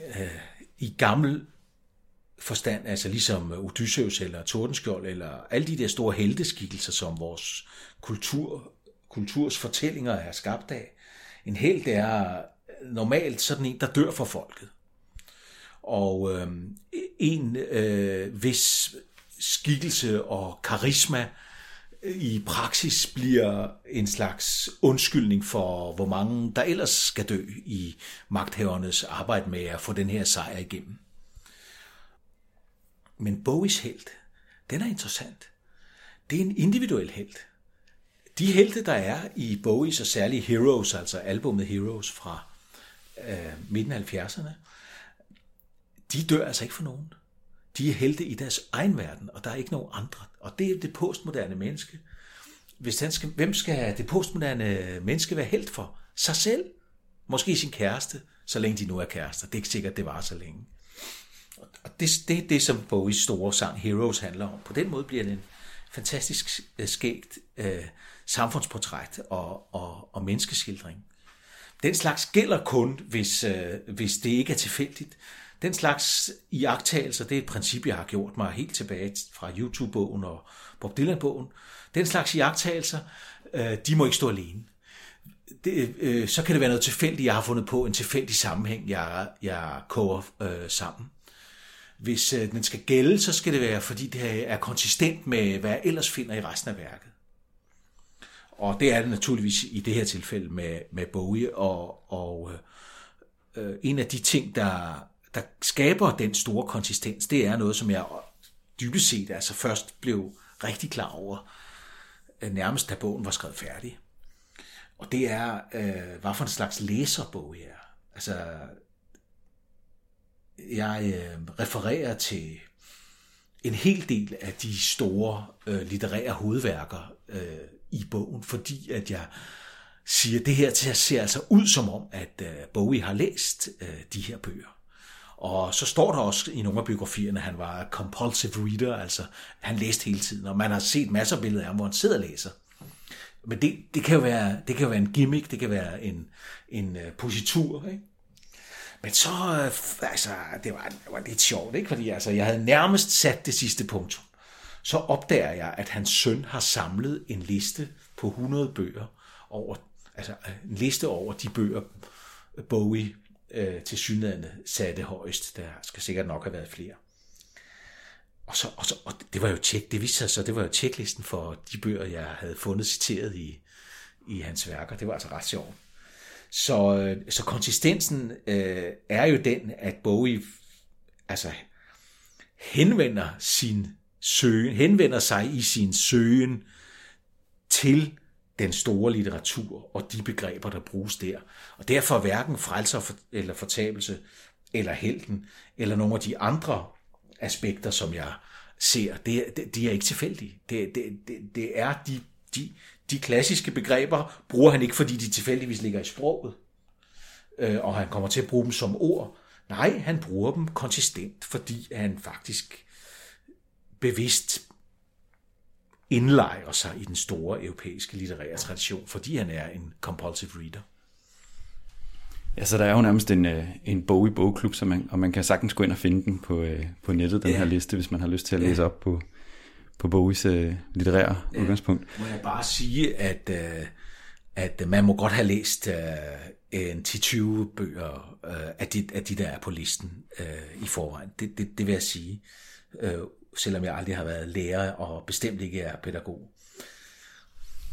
øh, 0.07 0.37
i 0.77 0.95
gammel 0.97 1.45
forstand, 2.39 2.87
altså 2.87 3.09
ligesom 3.09 3.51
Odysseus 3.51 4.21
eller 4.21 4.43
Tordenskjold, 4.43 5.05
eller 5.05 5.29
alle 5.29 5.67
de 5.67 5.77
der 5.77 5.87
store 5.87 6.13
helteskikkelser, 6.13 6.91
som 6.91 7.19
vores 7.19 7.67
kultur, 8.01 8.73
kulturs 9.09 9.57
fortællinger 9.57 10.13
er 10.13 10.31
skabt 10.31 10.71
af. 10.71 10.91
En 11.45 11.55
held 11.55 11.87
er 11.87 12.37
øh, 12.37 12.93
normalt 12.93 13.41
sådan 13.41 13.65
en, 13.65 13.79
der 13.79 13.87
dør 13.87 14.11
for 14.11 14.25
folket. 14.25 14.69
Og 15.83 16.31
øh, 16.35 16.47
en 17.19 17.55
øh, 17.55 18.33
hvis 18.33 18.95
skikkelse 19.39 20.23
og 20.25 20.59
karisma 20.63 21.29
øh, 22.03 22.15
i 22.15 22.43
praksis 22.45 23.07
bliver 23.07 23.69
en 23.89 24.07
slags 24.07 24.69
undskyldning 24.81 25.45
for, 25.45 25.93
hvor 25.93 26.05
mange 26.05 26.51
der 26.55 26.63
ellers 26.63 26.89
skal 26.89 27.29
dø 27.29 27.45
i 27.65 27.95
magthavernes 28.29 29.03
arbejde 29.03 29.49
med 29.49 29.63
at 29.63 29.81
få 29.81 29.93
den 29.93 30.09
her 30.09 30.23
sejr 30.23 30.57
igennem. 30.57 30.97
Men 33.17 33.43
Bowies 33.43 33.79
held, 33.79 34.05
den 34.69 34.81
er 34.81 34.85
interessant. 34.85 35.49
Det 36.29 36.37
er 36.37 36.41
en 36.41 36.57
individuel 36.57 37.09
held. 37.09 37.35
De 38.39 38.51
helte, 38.51 38.83
der 38.83 38.93
er 38.93 39.27
i 39.35 39.59
Bowies 39.63 39.99
og 39.99 40.07
særligt 40.07 40.45
Heroes, 40.45 40.93
altså 40.93 41.17
albumet 41.17 41.67
Heroes 41.67 42.11
fra 42.11 42.43
øh, 43.27 43.53
midten 43.69 43.91
af 43.91 44.13
70'erne, 44.13 44.49
de 46.13 46.23
dør 46.23 46.47
altså 46.47 46.63
ikke 46.63 46.75
for 46.75 46.83
nogen. 46.83 47.13
De 47.77 47.89
er 47.89 47.93
helte 47.93 48.25
i 48.25 48.33
deres 48.33 48.59
egen 48.71 48.97
verden, 48.97 49.29
og 49.33 49.43
der 49.43 49.49
er 49.49 49.55
ikke 49.55 49.71
nogen 49.71 49.89
andre. 49.93 50.25
Og 50.39 50.59
det 50.59 50.71
er 50.71 50.79
det 50.79 50.93
postmoderne 50.93 51.55
menneske. 51.55 51.99
Hvis 52.77 52.99
han 52.99 53.11
skal, 53.11 53.29
hvem 53.29 53.53
skal 53.53 53.97
det 53.97 54.07
postmoderne 54.07 54.99
menneske 55.01 55.35
være 55.35 55.45
helt 55.45 55.69
for? 55.69 55.97
Sig 56.15 56.35
selv. 56.35 56.65
Måske 57.27 57.55
sin 57.55 57.71
kæreste, 57.71 58.21
så 58.45 58.59
længe 58.59 58.77
de 58.77 58.85
nu 58.85 58.97
er 58.97 59.05
kærester. 59.05 59.47
Det 59.47 59.53
er 59.53 59.57
ikke 59.57 59.69
sikkert, 59.69 59.97
det 59.97 60.05
var 60.05 60.21
så 60.21 60.35
længe. 60.35 60.65
Og 61.57 61.99
det, 61.99 62.09
det 62.27 62.37
er 62.37 62.47
det, 62.47 62.61
som 62.61 62.81
Bowies 62.89 63.17
store 63.17 63.53
sang 63.53 63.81
Heroes 63.81 64.19
handler 64.19 64.47
om. 64.47 64.59
På 64.65 64.73
den 64.73 64.89
måde 64.89 65.03
bliver 65.03 65.23
det 65.23 65.33
en 65.33 65.43
fantastisk 65.91 66.61
øh, 66.77 66.87
skægt 66.87 67.37
øh, 67.57 67.85
samfundsportræt 68.31 69.21
og, 69.29 69.75
og, 69.75 70.15
og 70.15 70.23
menneskeskildring. 70.23 70.97
Den 71.83 71.95
slags 71.95 72.25
gælder 72.25 72.63
kun, 72.63 72.99
hvis, 73.09 73.43
øh, 73.43 73.79
hvis 73.87 74.17
det 74.17 74.29
ikke 74.29 74.53
er 74.53 74.57
tilfældigt. 74.57 75.17
Den 75.61 75.73
slags 75.73 76.31
iagtagelser, 76.51 77.25
det 77.25 77.37
er 77.37 77.41
et 77.41 77.47
princip, 77.47 77.87
jeg 77.87 77.95
har 77.95 78.03
gjort 78.03 78.37
mig 78.37 78.51
helt 78.51 78.75
tilbage 78.75 79.15
fra 79.33 79.51
YouTube-bogen 79.57 80.23
og 80.23 80.47
Bob 80.79 80.97
Dylan-bogen. 80.97 81.47
Den 81.95 82.05
slags 82.05 82.35
iagtagelser, 82.35 82.99
øh, 83.53 83.77
de 83.87 83.95
må 83.95 84.05
ikke 84.05 84.17
stå 84.17 84.29
alene. 84.29 84.63
Det, 85.63 85.95
øh, 85.97 86.27
så 86.27 86.43
kan 86.43 86.53
det 86.53 86.59
være 86.59 86.69
noget 86.69 86.83
tilfældigt, 86.83 87.25
jeg 87.25 87.33
har 87.33 87.41
fundet 87.41 87.65
på, 87.65 87.85
en 87.85 87.93
tilfældig 87.93 88.35
sammenhæng, 88.35 88.89
jeg, 88.89 89.29
jeg 89.41 89.81
koger 89.89 90.21
øh, 90.41 90.69
sammen. 90.69 91.11
Hvis 91.97 92.33
øh, 92.33 92.51
den 92.51 92.63
skal 92.63 92.79
gælde, 92.79 93.21
så 93.21 93.33
skal 93.33 93.53
det 93.53 93.61
være, 93.61 93.81
fordi 93.81 94.07
det 94.07 94.49
er 94.49 94.57
konsistent 94.57 95.27
med, 95.27 95.59
hvad 95.59 95.69
jeg 95.69 95.81
ellers 95.83 96.09
finder 96.11 96.35
i 96.35 96.41
resten 96.41 96.71
af 96.71 96.77
værket. 96.77 97.10
Og 98.61 98.79
det 98.79 98.93
er 98.93 99.01
det 99.01 99.09
naturligvis 99.09 99.63
i 99.63 99.79
det 99.79 99.93
her 99.93 100.05
tilfælde 100.05 100.49
med, 100.49 100.79
med 100.91 101.05
Bowie, 101.05 101.55
og, 101.55 102.11
og 102.13 102.51
øh, 103.55 103.75
en 103.83 103.99
af 103.99 104.05
de 104.05 104.19
ting, 104.19 104.55
der 104.55 105.03
der 105.35 105.41
skaber 105.61 106.17
den 106.17 106.33
store 106.33 106.67
konsistens, 106.67 107.27
det 107.27 107.47
er 107.47 107.57
noget, 107.57 107.75
som 107.75 107.91
jeg 107.91 108.05
dybest 108.81 109.09
set 109.09 109.31
altså 109.31 109.53
først 109.53 110.01
blev 110.01 110.31
rigtig 110.63 110.91
klar 110.91 111.09
over, 111.09 111.51
øh, 112.41 112.53
nærmest 112.53 112.89
da 112.89 112.95
bogen 112.95 113.25
var 113.25 113.31
skrevet 113.31 113.57
færdig. 113.57 113.99
Og 114.97 115.11
det 115.11 115.31
er, 115.31 115.61
øh, 115.73 116.21
hvad 116.21 116.33
for 116.33 116.43
en 116.43 116.49
slags 116.49 116.79
læserbog 116.79 117.55
jeg 117.57 117.65
er. 117.65 117.95
Altså, 118.13 118.57
jeg 120.69 121.13
øh, 121.15 121.55
refererer 121.59 122.17
til 122.17 122.59
en 123.63 123.73
hel 123.73 124.09
del 124.09 124.37
af 124.41 124.53
de 124.53 124.79
store 124.79 125.45
øh, 125.67 125.81
litterære 125.81 126.31
hovedværker 126.31 127.13
øh, 127.27 127.57
i 127.91 128.05
bogen, 128.11 128.43
fordi 128.43 128.91
at 128.91 129.11
jeg 129.11 129.25
siger, 130.05 130.39
at 130.39 130.45
det 130.45 130.55
her 130.55 130.73
ser 130.93 131.21
altså 131.21 131.41
ud 131.49 131.67
som 131.67 131.89
om, 131.89 132.01
at 132.11 132.41
øh, 132.41 132.47
Bowie 132.73 133.01
har 133.01 133.13
læst 133.13 133.69
øh, 133.81 133.87
de 134.13 134.21
her 134.21 134.37
bøger. 134.37 134.77
Og 135.37 135.73
så 135.73 135.85
står 135.85 136.11
der 136.11 136.19
også 136.19 136.51
i 136.51 136.61
nogle 136.61 136.79
af 136.79 136.85
biografierne, 136.85 137.39
at 137.39 137.45
han 137.45 137.57
var 137.57 137.87
compulsive 137.91 138.53
reader, 138.55 138.95
altså 138.95 139.23
han 139.59 139.75
læste 139.75 140.05
hele 140.05 140.19
tiden, 140.19 140.47
og 140.47 140.57
man 140.57 140.71
har 140.71 140.79
set 140.79 141.11
masser 141.11 141.35
af 141.35 141.41
billeder 141.41 141.61
af 141.61 141.67
ham, 141.67 141.75
hvor 141.75 141.85
han 141.85 141.93
sidder 141.93 142.15
og 142.15 142.21
læser. 142.21 142.49
Men 143.47 143.61
det, 143.61 143.79
det, 143.93 144.03
kan 144.03 144.15
jo 144.15 144.21
være, 144.21 144.57
det 144.67 144.75
kan 144.75 144.83
jo 144.83 144.89
være 144.89 144.99
en 144.99 145.13
gimmick, 145.13 145.51
det 145.51 145.59
kan 145.59 145.69
være 145.69 146.03
en, 146.03 146.27
en 146.69 146.95
øh, 146.95 147.11
positur, 147.11 147.85
ikke? 147.87 148.03
Men 149.03 149.13
så, 149.13 149.29
altså, 150.01 150.29
det 150.63 150.73
var, 150.73 150.85
det 150.89 151.11
var 151.11 151.23
lidt 151.25 151.41
sjovt, 151.41 151.75
ikke? 151.75 151.87
Fordi 151.87 152.09
altså, 152.09 152.31
jeg 152.31 152.45
havde 152.45 152.65
nærmest 152.65 153.11
sat 153.11 153.45
det 153.45 153.53
sidste 153.53 153.83
punktum. 153.83 154.23
Så 154.83 154.97
opdager 154.97 155.51
jeg, 155.51 155.75
at 155.77 155.89
hans 155.89 156.09
søn 156.09 156.45
har 156.45 156.59
samlet 156.59 157.25
en 157.27 157.39
liste 157.39 157.89
på 158.17 158.27
100 158.27 158.71
bøger 158.75 159.05
over, 159.49 159.75
altså 160.15 160.35
en 160.69 160.75
liste 160.75 161.07
over 161.07 161.33
de 161.33 161.49
bøger, 161.49 161.81
Bowie 162.69 163.15
øh, 163.51 163.83
til 163.83 163.97
synligheden 163.97 164.45
satte 164.65 165.03
højst. 165.03 165.57
Der 165.57 165.69
skal 165.81 166.03
sikkert 166.03 166.27
nok 166.27 166.43
have 166.43 166.53
været 166.53 166.69
flere. 166.69 166.93
Og, 168.45 168.55
så, 168.57 168.67
og, 168.77 168.85
så, 168.85 168.95
og 169.05 169.13
det 169.33 169.41
var 169.41 169.49
jo 169.49 169.57
tjek, 169.57 169.91
det 169.91 170.01
viste 170.01 170.17
sig 170.17 170.29
så, 170.29 170.43
det 170.43 170.55
var 170.55 170.61
jo 170.61 170.69
tjeklisten 170.69 171.23
for 171.23 171.61
de 171.71 171.77
bøger, 171.77 172.05
jeg 172.05 172.25
havde 172.25 172.55
fundet 172.55 172.87
citeret 172.87 173.35
i, 173.35 173.59
i 174.27 174.39
hans 174.39 174.69
værker. 174.69 174.97
Det 174.97 175.07
var 175.07 175.13
altså 175.13 175.27
ret 175.27 175.45
sjovt. 175.45 175.75
Så, 176.49 176.97
øh, 176.97 177.31
så 177.31 177.43
konsistensen 177.43 178.31
øh, 178.47 178.91
er 179.09 179.25
jo 179.25 179.37
den, 179.37 179.73
at 179.77 179.95
Bowie 179.95 180.41
altså, 181.29 181.51
henvender, 182.57 183.29
sin 183.39 183.87
søgen, 184.21 184.75
henvender 184.75 185.19
sig 185.19 185.53
i 185.53 185.61
sin 185.61 185.93
søgen 185.93 186.63
til 187.69 188.17
den 188.59 188.73
store 188.73 189.11
litteratur 189.11 189.95
og 189.95 190.11
de 190.11 190.23
begreber, 190.23 190.69
der 190.69 190.79
bruges 190.79 191.15
der. 191.15 191.39
Og 191.77 191.87
derfor 191.87 192.19
hverken 192.19 192.57
frelser 192.57 193.13
eller 193.31 193.53
fortabelse, 193.53 194.19
eller 194.73 194.93
helten, 194.93 195.45
eller 195.77 195.95
nogle 195.95 196.13
af 196.13 196.19
de 196.19 196.37
andre 196.37 196.85
aspekter, 197.39 197.91
som 197.91 198.13
jeg 198.13 198.33
ser, 198.79 199.17
det, 199.17 199.57
det, 199.57 199.75
de 199.75 199.87
er 199.87 199.91
ikke 199.91 200.05
tilfældige. 200.05 200.61
Det, 200.69 200.95
det, 200.95 201.19
det, 201.27 201.55
det 201.55 201.79
er 201.79 201.93
de, 202.07 202.21
de, 202.55 202.69
de 203.11 203.19
klassiske 203.19 203.71
begreber, 203.71 204.43
bruger 204.49 204.71
han 204.71 204.81
ikke, 204.81 204.95
fordi 204.95 205.17
de 205.17 205.29
tilfældigvis 205.29 205.81
ligger 205.81 205.99
i 205.99 206.03
sproget, 206.03 206.53
øh, 207.59 207.79
og 207.85 207.95
han 207.95 208.07
kommer 208.09 208.29
til 208.29 208.41
at 208.41 208.47
bruge 208.47 208.63
dem 208.63 208.71
som 208.71 208.95
ord. 208.95 209.37
Nej, 209.69 209.97
han 209.97 210.19
bruger 210.19 210.51
dem 210.51 210.67
konsistent, 210.67 211.45
fordi 211.45 211.87
han 211.95 212.19
faktisk 212.19 212.85
bevidst 214.01 214.67
indlejrer 216.09 216.71
sig 216.71 216.91
i 217.01 217.05
den 217.05 217.15
store 217.15 217.63
europæiske 217.63 218.17
litterære 218.17 218.57
tradition, 218.57 219.07
fordi 219.07 219.35
han 219.35 219.49
er 219.49 219.67
en 219.67 219.93
compulsive 220.01 220.51
reader. 220.55 220.81
Ja, 222.57 222.65
så 222.65 222.77
der 222.77 222.85
er 222.85 222.91
jo 222.91 223.01
nærmest 223.01 223.31
en, 223.31 223.45
øh, 223.45 223.65
en 223.85 224.05
bog 224.05 224.27
i 224.27 224.31
bogklub, 224.31 224.75
så 224.75 224.85
man, 224.85 225.07
og 225.11 225.19
man 225.19 225.31
kan 225.31 225.43
sagtens 225.43 225.73
gå 225.73 225.83
ind 225.83 225.91
og 225.91 225.97
finde 225.97 226.25
den 226.25 226.39
på, 226.39 226.61
øh, 226.61 226.85
på 227.03 227.13
nettet, 227.13 227.43
den 227.43 227.51
ja. 227.51 227.57
her 227.57 227.65
liste, 227.65 227.97
hvis 227.97 228.11
man 228.11 228.21
har 228.21 228.27
lyst 228.27 228.45
til 228.45 228.55
at 228.55 228.61
læse 228.61 228.81
ja. 228.81 228.85
op 228.85 228.99
på, 228.99 229.21
på 229.97 230.07
Bowies 230.07 230.45
uh, 230.45 230.73
litterære 230.93 231.41
ja. 231.53 231.61
udgangspunkt. 231.61 232.19
Må 232.19 232.25
jeg 232.25 232.39
bare 232.43 232.63
sige, 232.63 233.15
at 233.15 233.49
uh, 233.49 233.87
at 234.55 234.87
man 234.87 235.03
må 235.03 235.15
godt 235.15 235.33
have 235.33 235.47
læst 235.47 235.87
øh, 235.87 235.95
en 236.71 237.05
10-20 237.07 237.75
bøger 237.75 238.37
øh, 238.45 238.69
af, 238.79 238.87
de, 238.87 239.07
af 239.13 239.23
de, 239.23 239.35
der 239.35 239.47
er 239.47 239.59
på 239.59 239.69
listen 239.69 240.11
øh, 240.39 240.83
i 240.83 240.85
forvejen. 240.85 241.29
Det, 241.39 241.57
det, 241.57 241.77
det 241.77 241.87
vil 241.87 241.93
jeg 241.93 242.01
sige, 242.01 242.41
øh, 242.99 243.19
selvom 243.57 243.83
jeg 243.83 243.95
aldrig 243.95 244.17
har 244.17 244.23
været 244.23 244.47
lærer 244.47 244.91
og 244.91 245.23
bestemt 245.27 245.61
ikke 245.61 245.81
er 245.81 245.95
pædagog. 245.95 246.51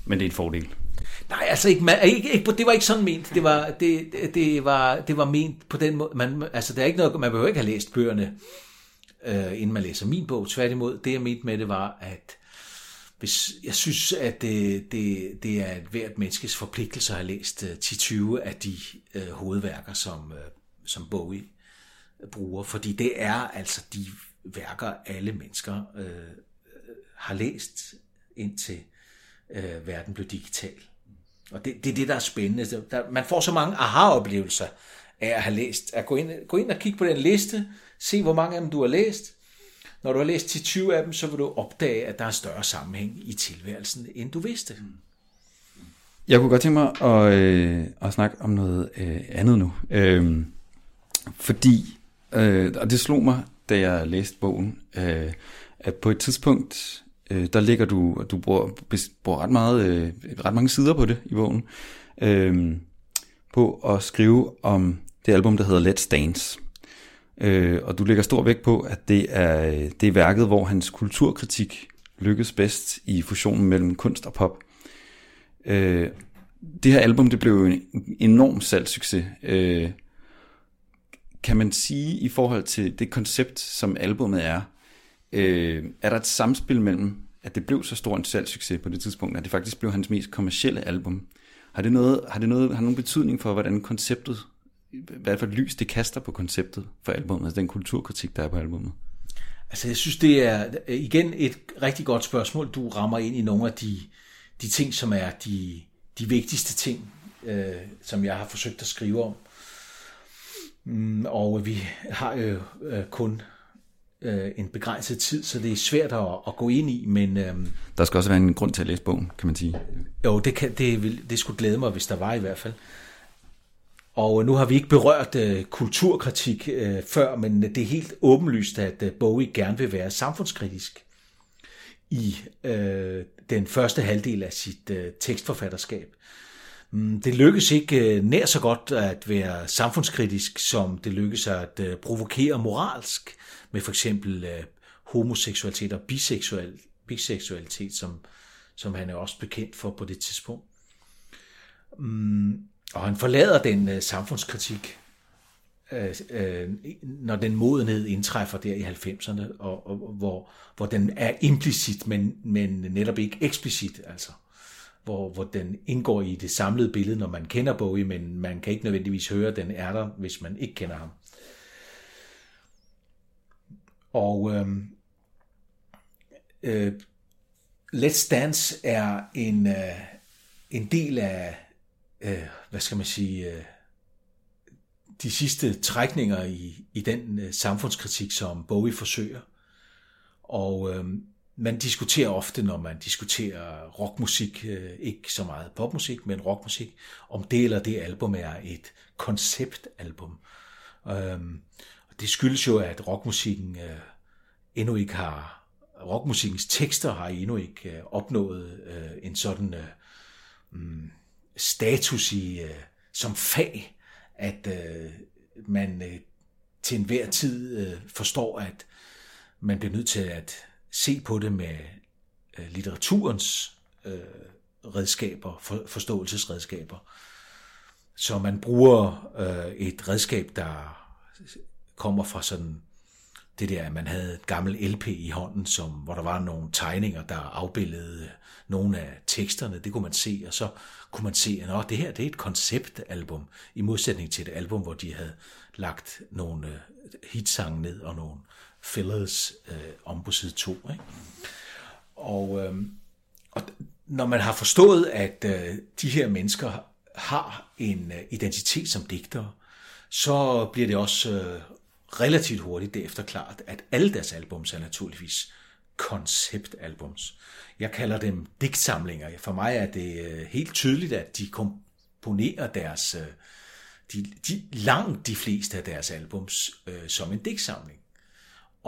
Men 0.07 0.19
det 0.19 0.25
er 0.25 0.31
en 0.31 0.35
fordel. 0.35 0.69
Nej, 1.29 1.47
altså 1.49 1.69
ikke, 1.69 1.85
man, 1.85 1.99
ikke, 2.05 2.33
ikke, 2.33 2.53
det 2.53 2.67
var 2.67 2.73
ikke 2.73 2.85
sådan 2.85 3.05
ment. 3.05 3.35
Det 3.35 3.43
var, 3.43 3.71
det, 3.71 4.13
det, 4.35 4.65
var, 4.65 5.01
det 5.01 5.17
var 5.17 5.25
ment 5.25 5.69
på 5.69 5.77
den 5.77 5.97
måde. 5.97 6.11
Man, 6.15 6.43
altså, 6.53 6.75
der 6.75 6.83
er 6.83 6.87
ikke 6.87 6.99
noget, 6.99 7.21
man 7.21 7.31
behøver 7.31 7.49
ikke 7.49 7.61
have 7.61 7.71
læst 7.71 7.93
bøgerne, 7.93 8.35
øh, 9.27 9.53
inden 9.53 9.73
man 9.73 9.83
læser 9.83 10.07
min 10.07 10.27
bog. 10.27 10.49
Tværtimod, 10.49 10.99
det 11.05 11.13
jeg 11.13 11.21
mente 11.21 11.47
med 11.47 11.59
det 11.59 11.69
var, 11.69 11.99
at 12.01 12.37
hvis, 13.19 13.51
jeg 13.65 13.75
synes, 13.75 14.13
at 14.13 14.43
det, 14.43 14.93
det, 14.93 15.39
det 15.43 15.61
er 15.61 15.77
et 15.77 15.87
hvert 15.91 16.19
menneskes 16.19 16.57
forpligtelse 16.57 17.13
at 17.13 17.17
have 17.17 17.27
læst 17.27 17.65
10-20 17.65 18.15
øh, 18.15 18.41
af 18.43 18.55
de 18.55 18.77
øh, 19.15 19.31
hovedværker, 19.31 19.93
som, 19.93 20.33
øh, 20.33 20.51
som 20.85 21.07
Bowie 21.11 21.43
bruger. 22.33 22.63
Fordi 22.63 22.93
det 22.93 23.13
er 23.17 23.35
altså 23.35 23.85
de 23.95 24.07
værker, 24.55 24.93
alle 25.07 25.33
mennesker 25.33 25.83
øh, 25.97 26.05
øh, 26.05 26.11
har 27.17 27.35
læst 27.35 27.95
indtil 28.37 28.79
øh, 29.51 29.87
verden 29.87 30.15
blev 30.15 30.27
digital. 30.27 30.75
Og 31.51 31.65
det, 31.65 31.85
det 31.85 31.91
er 31.91 31.95
det, 31.95 32.09
der 32.09 32.15
er 32.15 32.19
spændende. 32.19 32.85
Der, 32.91 33.11
man 33.11 33.25
får 33.25 33.41
så 33.41 33.53
mange 33.53 33.77
aha-oplevelser 33.77 34.67
af 35.21 35.29
at 35.29 35.43
have 35.43 35.57
læst. 35.57 35.95
At 35.95 36.07
gå 36.07 36.17
ind, 36.17 36.47
gå 36.49 36.57
ind 36.57 36.71
og 36.71 36.79
kigge 36.79 36.99
på 36.99 37.05
den 37.05 37.17
liste, 37.17 37.69
se 37.99 38.23
hvor 38.23 38.33
mange 38.33 38.57
af 38.57 38.61
dem 38.61 38.71
du 38.71 38.81
har 38.81 38.89
læst. 38.89 39.35
Når 40.03 40.13
du 40.13 40.19
har 40.19 40.27
læst 40.27 40.47
til 40.47 40.63
20 40.63 40.97
af 40.97 41.05
dem, 41.05 41.13
så 41.13 41.27
vil 41.27 41.39
du 41.39 41.53
opdage, 41.57 42.07
at 42.07 42.19
der 42.19 42.25
er 42.25 42.31
større 42.31 42.65
sammenhæng 42.65 43.29
i 43.29 43.33
tilværelsen, 43.33 44.07
end 44.15 44.31
du 44.31 44.39
vidste. 44.39 44.77
Jeg 46.29 46.39
kunne 46.39 46.51
godt 46.51 46.63
tænke 46.63 46.75
mig 46.75 47.03
at, 47.03 47.33
øh, 47.33 47.87
at 48.01 48.13
snakke 48.13 48.37
om 48.41 48.51
noget 48.51 48.91
øh, 48.97 49.21
andet 49.29 49.59
nu. 49.59 49.73
Øh, 49.91 50.45
fordi, 51.35 51.99
øh, 52.33 52.75
og 52.77 52.91
det 52.91 53.01
slog 53.01 53.23
mig, 53.23 53.43
da 53.69 53.79
jeg 53.79 54.07
læste 54.07 54.37
bogen, 54.41 54.79
øh, 54.97 55.33
at 55.81 55.95
på 55.95 56.11
et 56.11 56.19
tidspunkt 56.19 57.05
øh, 57.31 57.47
der 57.53 57.61
ligger 57.61 57.85
du, 57.85 58.25
du 58.31 58.39
bruger, 58.39 58.69
bruger 59.25 59.39
ret, 59.39 59.51
meget, 59.51 59.87
øh, 59.87 60.13
ret 60.45 60.55
mange 60.55 60.69
sider 60.69 60.95
på 60.95 61.05
det 61.05 61.17
i 61.25 61.35
bogen, 61.35 61.63
øh, 62.23 62.77
på 63.53 63.75
at 63.75 64.03
skrive 64.03 64.65
om 64.65 64.99
det 65.27 65.33
album, 65.33 65.57
der 65.57 65.65
hedder 65.65 65.93
Let's 65.93 66.09
Dance. 66.11 66.59
Øh, 67.41 67.81
og 67.83 67.99
du 67.99 68.05
lægger 68.05 68.23
stor 68.23 68.43
vægt 68.43 68.63
på, 68.63 68.81
at 68.81 69.09
det 69.09 69.27
er, 69.29 69.89
det 70.01 70.07
er 70.07 70.13
værket, 70.13 70.47
hvor 70.47 70.65
hans 70.65 70.91
kulturkritik 70.91 71.89
lykkes 72.19 72.53
bedst 72.53 72.99
i 73.07 73.23
fusionen 73.23 73.65
mellem 73.65 73.95
kunst 73.95 74.27
og 74.27 74.33
pop. 74.33 74.59
Øh, 75.65 76.09
det 76.83 76.93
her 76.93 77.01
album, 77.01 77.31
det 77.31 77.39
blev 77.39 77.65
en 77.65 77.83
enorm 78.21 78.61
salgssucces. 78.61 79.25
Øh, 79.43 79.91
kan 81.49 81.57
man 81.57 81.73
sige 81.73 82.19
i 82.19 82.29
forhold 82.29 82.63
til 82.63 82.99
det 82.99 83.11
koncept, 83.11 83.61
som 83.61 83.97
albumet 84.01 84.45
er, 84.45 84.61
Øh, 85.33 85.85
er 86.03 86.11
der 86.11 86.17
et 86.17 86.27
samspil 86.27 86.81
mellem, 86.81 87.17
at 87.43 87.55
det 87.55 87.67
blev 87.67 87.85
så 87.85 87.97
stor 87.97 88.17
en 88.17 88.25
salgssucces 88.25 88.81
på 88.83 88.89
det 88.89 89.01
tidspunkt, 89.01 89.37
at 89.37 89.43
det 89.43 89.51
faktisk 89.51 89.79
blev 89.79 89.93
hans 89.93 90.11
mest 90.11 90.31
kommercielle 90.31 90.89
album? 90.89 91.27
Har 91.73 91.83
det, 91.83 91.93
noget, 91.93 92.21
har 92.29 92.41
det 92.41 92.49
noget, 92.49 92.75
har 92.75 92.83
nogen 92.83 92.97
betydning 92.97 93.41
for, 93.41 93.53
hvordan 93.53 93.81
konceptet, 93.81 94.39
hvad 94.93 95.39
for 95.39 95.47
et 95.47 95.53
lys 95.53 95.75
det 95.75 95.89
kaster 95.89 96.21
på 96.21 96.33
konceptet 96.33 96.87
for 97.03 97.13
albumet, 97.13 97.45
altså 97.45 97.61
den 97.61 97.69
kulturkritik, 97.69 98.37
der 98.37 98.43
er 98.43 98.49
på 98.49 98.57
albumet? 98.57 98.93
Altså 99.71 99.89
jeg 99.89 99.97
synes, 99.97 100.17
det 100.17 100.43
er 100.43 100.65
igen 100.89 101.35
et 101.37 101.59
rigtig 101.83 102.07
godt 102.07 102.25
spørgsmål. 102.25 102.71
Du 102.71 102.89
rammer 102.89 103.19
ind 103.19 103.37
i 103.37 103.43
nogle 103.43 103.67
af 103.67 103.73
de, 103.73 104.01
de 104.63 104.69
ting, 104.69 104.95
som 104.95 105.13
er 105.13 105.31
de, 105.45 105.81
de 106.19 106.29
vigtigste 106.29 106.75
ting, 106.75 107.13
øh, 107.45 107.75
som 108.03 108.25
jeg 108.25 108.37
har 108.37 108.47
forsøgt 108.47 108.81
at 108.81 108.87
skrive 108.87 109.25
om. 109.25 109.35
Mm, 110.89 111.27
og 111.29 111.67
vi 111.67 111.83
har 112.11 112.37
jo 112.37 112.59
øh, 112.83 113.05
kun 113.11 113.43
øh, 114.23 114.51
en 114.57 114.69
begrænset 114.69 115.19
tid, 115.19 115.43
så 115.43 115.59
det 115.59 115.73
er 115.73 115.77
svært 115.77 116.13
at, 116.13 116.29
at 116.47 116.57
gå 116.57 116.69
ind 116.69 116.91
i, 116.91 117.05
men... 117.07 117.37
Øh, 117.37 117.55
der 117.99 118.05
skal 118.05 118.19
også 118.19 118.31
være 118.31 118.37
en 118.37 118.55
grund 118.55 118.73
til 118.73 118.83
at 118.83 118.89
læse 118.89 119.03
bogen, 119.03 119.31
kan 119.39 119.47
man 119.47 119.57
sige. 119.57 119.81
Jo, 120.25 120.39
det, 120.39 120.55
kan, 120.55 120.73
det, 120.73 121.03
vil, 121.03 121.31
det 121.31 121.39
skulle 121.39 121.59
glæde 121.59 121.79
mig, 121.79 121.91
hvis 121.91 122.07
der 122.07 122.17
var 122.17 122.35
i 122.35 122.39
hvert 122.39 122.59
fald. 122.59 122.75
Og 124.15 124.45
nu 124.45 124.55
har 124.55 124.65
vi 124.65 124.75
ikke 124.75 124.89
berørt 124.89 125.35
øh, 125.35 125.65
kulturkritik 125.65 126.69
øh, 126.73 127.03
før, 127.07 127.37
men 127.37 127.63
det 127.63 127.79
er 127.79 127.85
helt 127.85 128.15
åbenlyst, 128.23 128.79
at 128.79 129.03
øh, 129.03 129.13
Bowie 129.13 129.51
gerne 129.55 129.79
vil 129.79 129.93
være 129.93 130.11
samfundskritisk 130.11 131.05
i 132.11 132.37
øh, 132.65 133.25
den 133.51 133.67
første 133.67 134.03
halvdel 134.03 134.43
af 134.43 134.53
sit 134.53 134.91
øh, 134.91 135.13
tekstforfatterskab. 135.21 136.15
Mm, 136.91 137.21
det 137.21 137.35
lykkes 137.35 137.71
ikke 137.71 138.17
øh, 138.17 138.25
nær 138.25 138.47
så 138.47 138.61
godt 138.61 138.93
at 138.93 139.29
være 139.29 139.69
samfundskritisk, 139.69 140.59
som 140.59 140.99
det 140.99 141.13
lykkes 141.13 141.47
at 141.47 141.81
øh, 141.81 141.97
provokere 141.97 142.59
moralsk 142.59 143.37
med 143.73 143.81
for 143.81 143.91
eksempel 143.91 144.45
øh, 144.45 144.65
homoseksualitet 145.03 145.93
og 145.93 146.01
biseksual, 146.01 146.81
biseksualitet, 147.07 147.93
som, 147.93 148.21
som 148.77 148.95
han 148.95 149.11
er 149.11 149.15
også 149.15 149.39
bekendt 149.39 149.77
for 149.77 149.91
på 149.91 150.05
det 150.05 150.19
tidspunkt. 150.19 150.65
Mm, 151.99 152.63
og 152.95 153.05
han 153.05 153.17
forlader 153.17 153.63
den 153.63 154.03
samfundskritik, 154.03 154.99
når 157.03 157.37
den 157.37 157.55
modenhed 157.55 158.07
indtræffer 158.07 158.59
der 158.59 158.75
i 158.75 158.83
90'erne, 158.83 159.57
og, 159.59 159.87
og, 159.87 159.97
hvor, 159.97 160.51
hvor 160.77 160.87
den 160.87 161.11
er 161.17 161.35
implicit, 161.41 162.07
men, 162.07 162.37
men 162.45 162.71
netop 162.71 163.19
ikke 163.19 163.39
eksplicit, 163.41 164.01
altså. 164.07 164.33
Hvor, 165.09 165.29
hvor 165.29 165.45
den 165.45 165.79
indgår 165.87 166.23
i 166.23 166.35
det 166.35 166.51
samlede 166.51 166.93
billede, 166.93 167.19
når 167.19 167.27
man 167.27 167.45
kender 167.45 167.77
Bowie, 167.77 168.05
men 168.05 168.41
man 168.41 168.61
kan 168.61 168.73
ikke 168.73 168.85
nødvendigvis 168.85 169.29
høre, 169.29 169.49
at 169.49 169.57
den 169.57 169.71
er 169.71 169.93
der, 169.93 170.07
hvis 170.07 170.41
man 170.41 170.57
ikke 170.57 170.75
kender 170.75 170.97
ham. 170.97 171.09
Og 174.13 174.55
øhm, 174.55 174.89
øh, 176.63 176.93
Let's 177.95 178.29
Dance 178.31 178.87
er 178.87 179.23
en, 179.35 179.67
øh, 179.67 180.01
en 180.71 180.87
del 180.87 181.19
af, 181.19 181.57
øh, 182.21 182.47
hvad 182.71 182.81
skal 182.81 182.97
man 182.97 183.07
sige, 183.07 183.53
øh, 183.53 183.65
de 185.23 185.31
sidste 185.31 185.81
trækninger 185.81 186.45
i, 186.45 186.85
i 186.93 187.01
den 187.01 187.39
øh, 187.39 187.55
samfundskritik, 187.55 188.33
som 188.33 188.65
Bowie 188.67 188.93
forsøger. 188.93 189.41
Og 190.43 190.95
øh, 190.95 191.05
man 191.61 191.79
diskuterer 191.79 192.29
ofte, 192.29 192.63
når 192.63 192.77
man 192.77 192.99
diskuterer 192.99 193.89
rockmusik, 193.89 194.65
øh, 194.69 194.91
ikke 194.99 195.33
så 195.33 195.45
meget 195.45 195.73
popmusik, 195.73 196.27
men 196.27 196.41
rockmusik, 196.41 196.97
om 197.29 197.45
det 197.45 197.65
eller 197.65 197.83
det 197.83 198.01
album 198.01 198.35
er 198.35 198.55
et 198.63 198.93
konceptalbum. 199.17 200.39
Øhm, 201.09 201.63
det 202.21 202.29
skyldes 202.29 202.67
jo, 202.67 202.79
at 202.79 203.09
rockmusikken 203.09 203.77
øh, 203.79 203.99
endnu 204.75 204.97
ikke 204.97 205.15
har, 205.15 205.69
rockmusikkens 206.07 206.67
tekster 206.67 207.15
har 207.15 207.29
endnu 207.29 207.57
ikke 207.57 207.91
øh, 207.91 208.03
opnået 208.05 208.83
en 209.23 209.37
sådan 209.37 209.75
mm, 210.71 211.11
status 211.57 212.33
i, 212.33 212.61
som 213.13 213.37
fag, 213.37 213.97
at 214.35 214.69
man 215.57 216.21
til 216.83 216.99
enhver 216.99 217.31
tid 217.31 217.97
forstår, 218.09 218.59
at 218.59 218.87
man 219.61 219.79
bliver 219.79 219.93
nødt 219.93 220.09
til 220.09 220.21
at 220.21 220.68
se 220.91 221.21
på 221.21 221.39
det 221.39 221.53
med 221.53 221.79
øh, 222.59 222.67
litteraturens 222.71 223.77
øh, 224.05 224.19
redskaber, 224.85 225.59
for, 225.61 225.83
forståelsesredskaber. 225.87 226.99
Så 228.17 228.39
man 228.39 228.61
bruger 228.61 229.31
øh, 229.39 229.73
et 229.73 230.09
redskab, 230.09 230.51
der 230.57 231.05
kommer 231.97 232.25
fra 232.25 232.43
sådan 232.43 232.83
det 233.59 233.69
der, 233.69 233.85
at 233.85 233.93
man 233.93 234.07
havde 234.07 234.35
et 234.35 234.47
gammelt 234.47 234.91
LP 234.91 235.07
i 235.07 235.31
hånden, 235.31 235.67
som, 235.67 235.91
hvor 235.91 236.15
der 236.15 236.23
var 236.23 236.39
nogle 236.39 236.69
tegninger, 236.73 237.23
der 237.23 237.39
afbildede 237.39 238.31
nogle 238.69 238.99
af 238.99 239.21
teksterne, 239.27 239.79
det 239.79 239.93
kunne 239.93 240.03
man 240.03 240.13
se, 240.13 240.45
og 240.47 240.55
så 240.55 240.69
kunne 241.11 241.25
man 241.25 241.35
se, 241.35 241.63
at 241.63 241.89
det 241.89 241.99
her 241.99 242.13
det 242.13 242.23
er 242.23 242.29
et 242.29 242.37
konceptalbum, 242.37 243.45
i 243.75 243.83
modsætning 243.83 244.33
til 244.33 244.49
et 244.49 244.55
album, 244.55 244.81
hvor 244.83 244.95
de 244.95 245.15
havde 245.15 245.33
lagt 245.75 246.23
nogle 246.31 246.67
øh, 246.67 246.75
hitsange 247.33 247.83
ned 247.83 248.01
og 248.01 248.17
nogle 248.17 248.35
fillers 248.83 249.53
øh, 249.69 249.77
om 250.05 250.23
på 250.23 250.33
side 250.33 250.53
2. 250.53 250.71
Ikke? 250.71 251.05
Og, 252.17 252.65
øh, 252.65 252.75
og 253.51 253.63
når 254.07 254.27
man 254.27 254.41
har 254.41 254.53
forstået, 254.53 255.07
at 255.07 255.45
øh, 255.45 255.79
de 256.03 256.09
her 256.09 256.29
mennesker 256.29 256.85
har 257.15 257.73
en 257.79 258.13
øh, 258.13 258.23
identitet 258.31 258.89
som 258.89 259.07
digtere, 259.07 259.53
så 260.09 260.69
bliver 260.73 260.87
det 260.87 260.97
også 260.97 261.31
øh, 261.31 261.61
relativt 262.21 262.61
hurtigt 262.61 262.95
derefter 262.95 263.23
klart, 263.23 263.63
at 263.67 263.85
alle 263.93 264.13
deres 264.13 264.33
albums 264.33 264.73
er 264.73 264.79
naturligvis 264.79 265.53
konceptalbums. 265.97 267.39
Jeg 267.81 267.93
kalder 267.93 268.19
dem 268.19 268.47
digtsamlinger. 268.61 269.31
For 269.39 269.53
mig 269.53 269.77
er 269.77 269.87
det 269.87 270.27
øh, 270.27 270.47
helt 270.47 270.75
tydeligt, 270.75 271.13
at 271.13 271.39
de 271.39 271.49
komponerer 271.49 272.73
deres, 272.73 273.15
øh, 273.15 273.27
de, 274.13 274.33
de, 274.49 274.63
langt 274.73 275.27
de 275.27 275.37
fleste 275.37 275.77
af 275.77 275.85
deres 275.85 276.11
albums 276.11 276.71
øh, 276.87 277.09
som 277.09 277.33
en 277.33 277.39
digtsamling. 277.39 277.98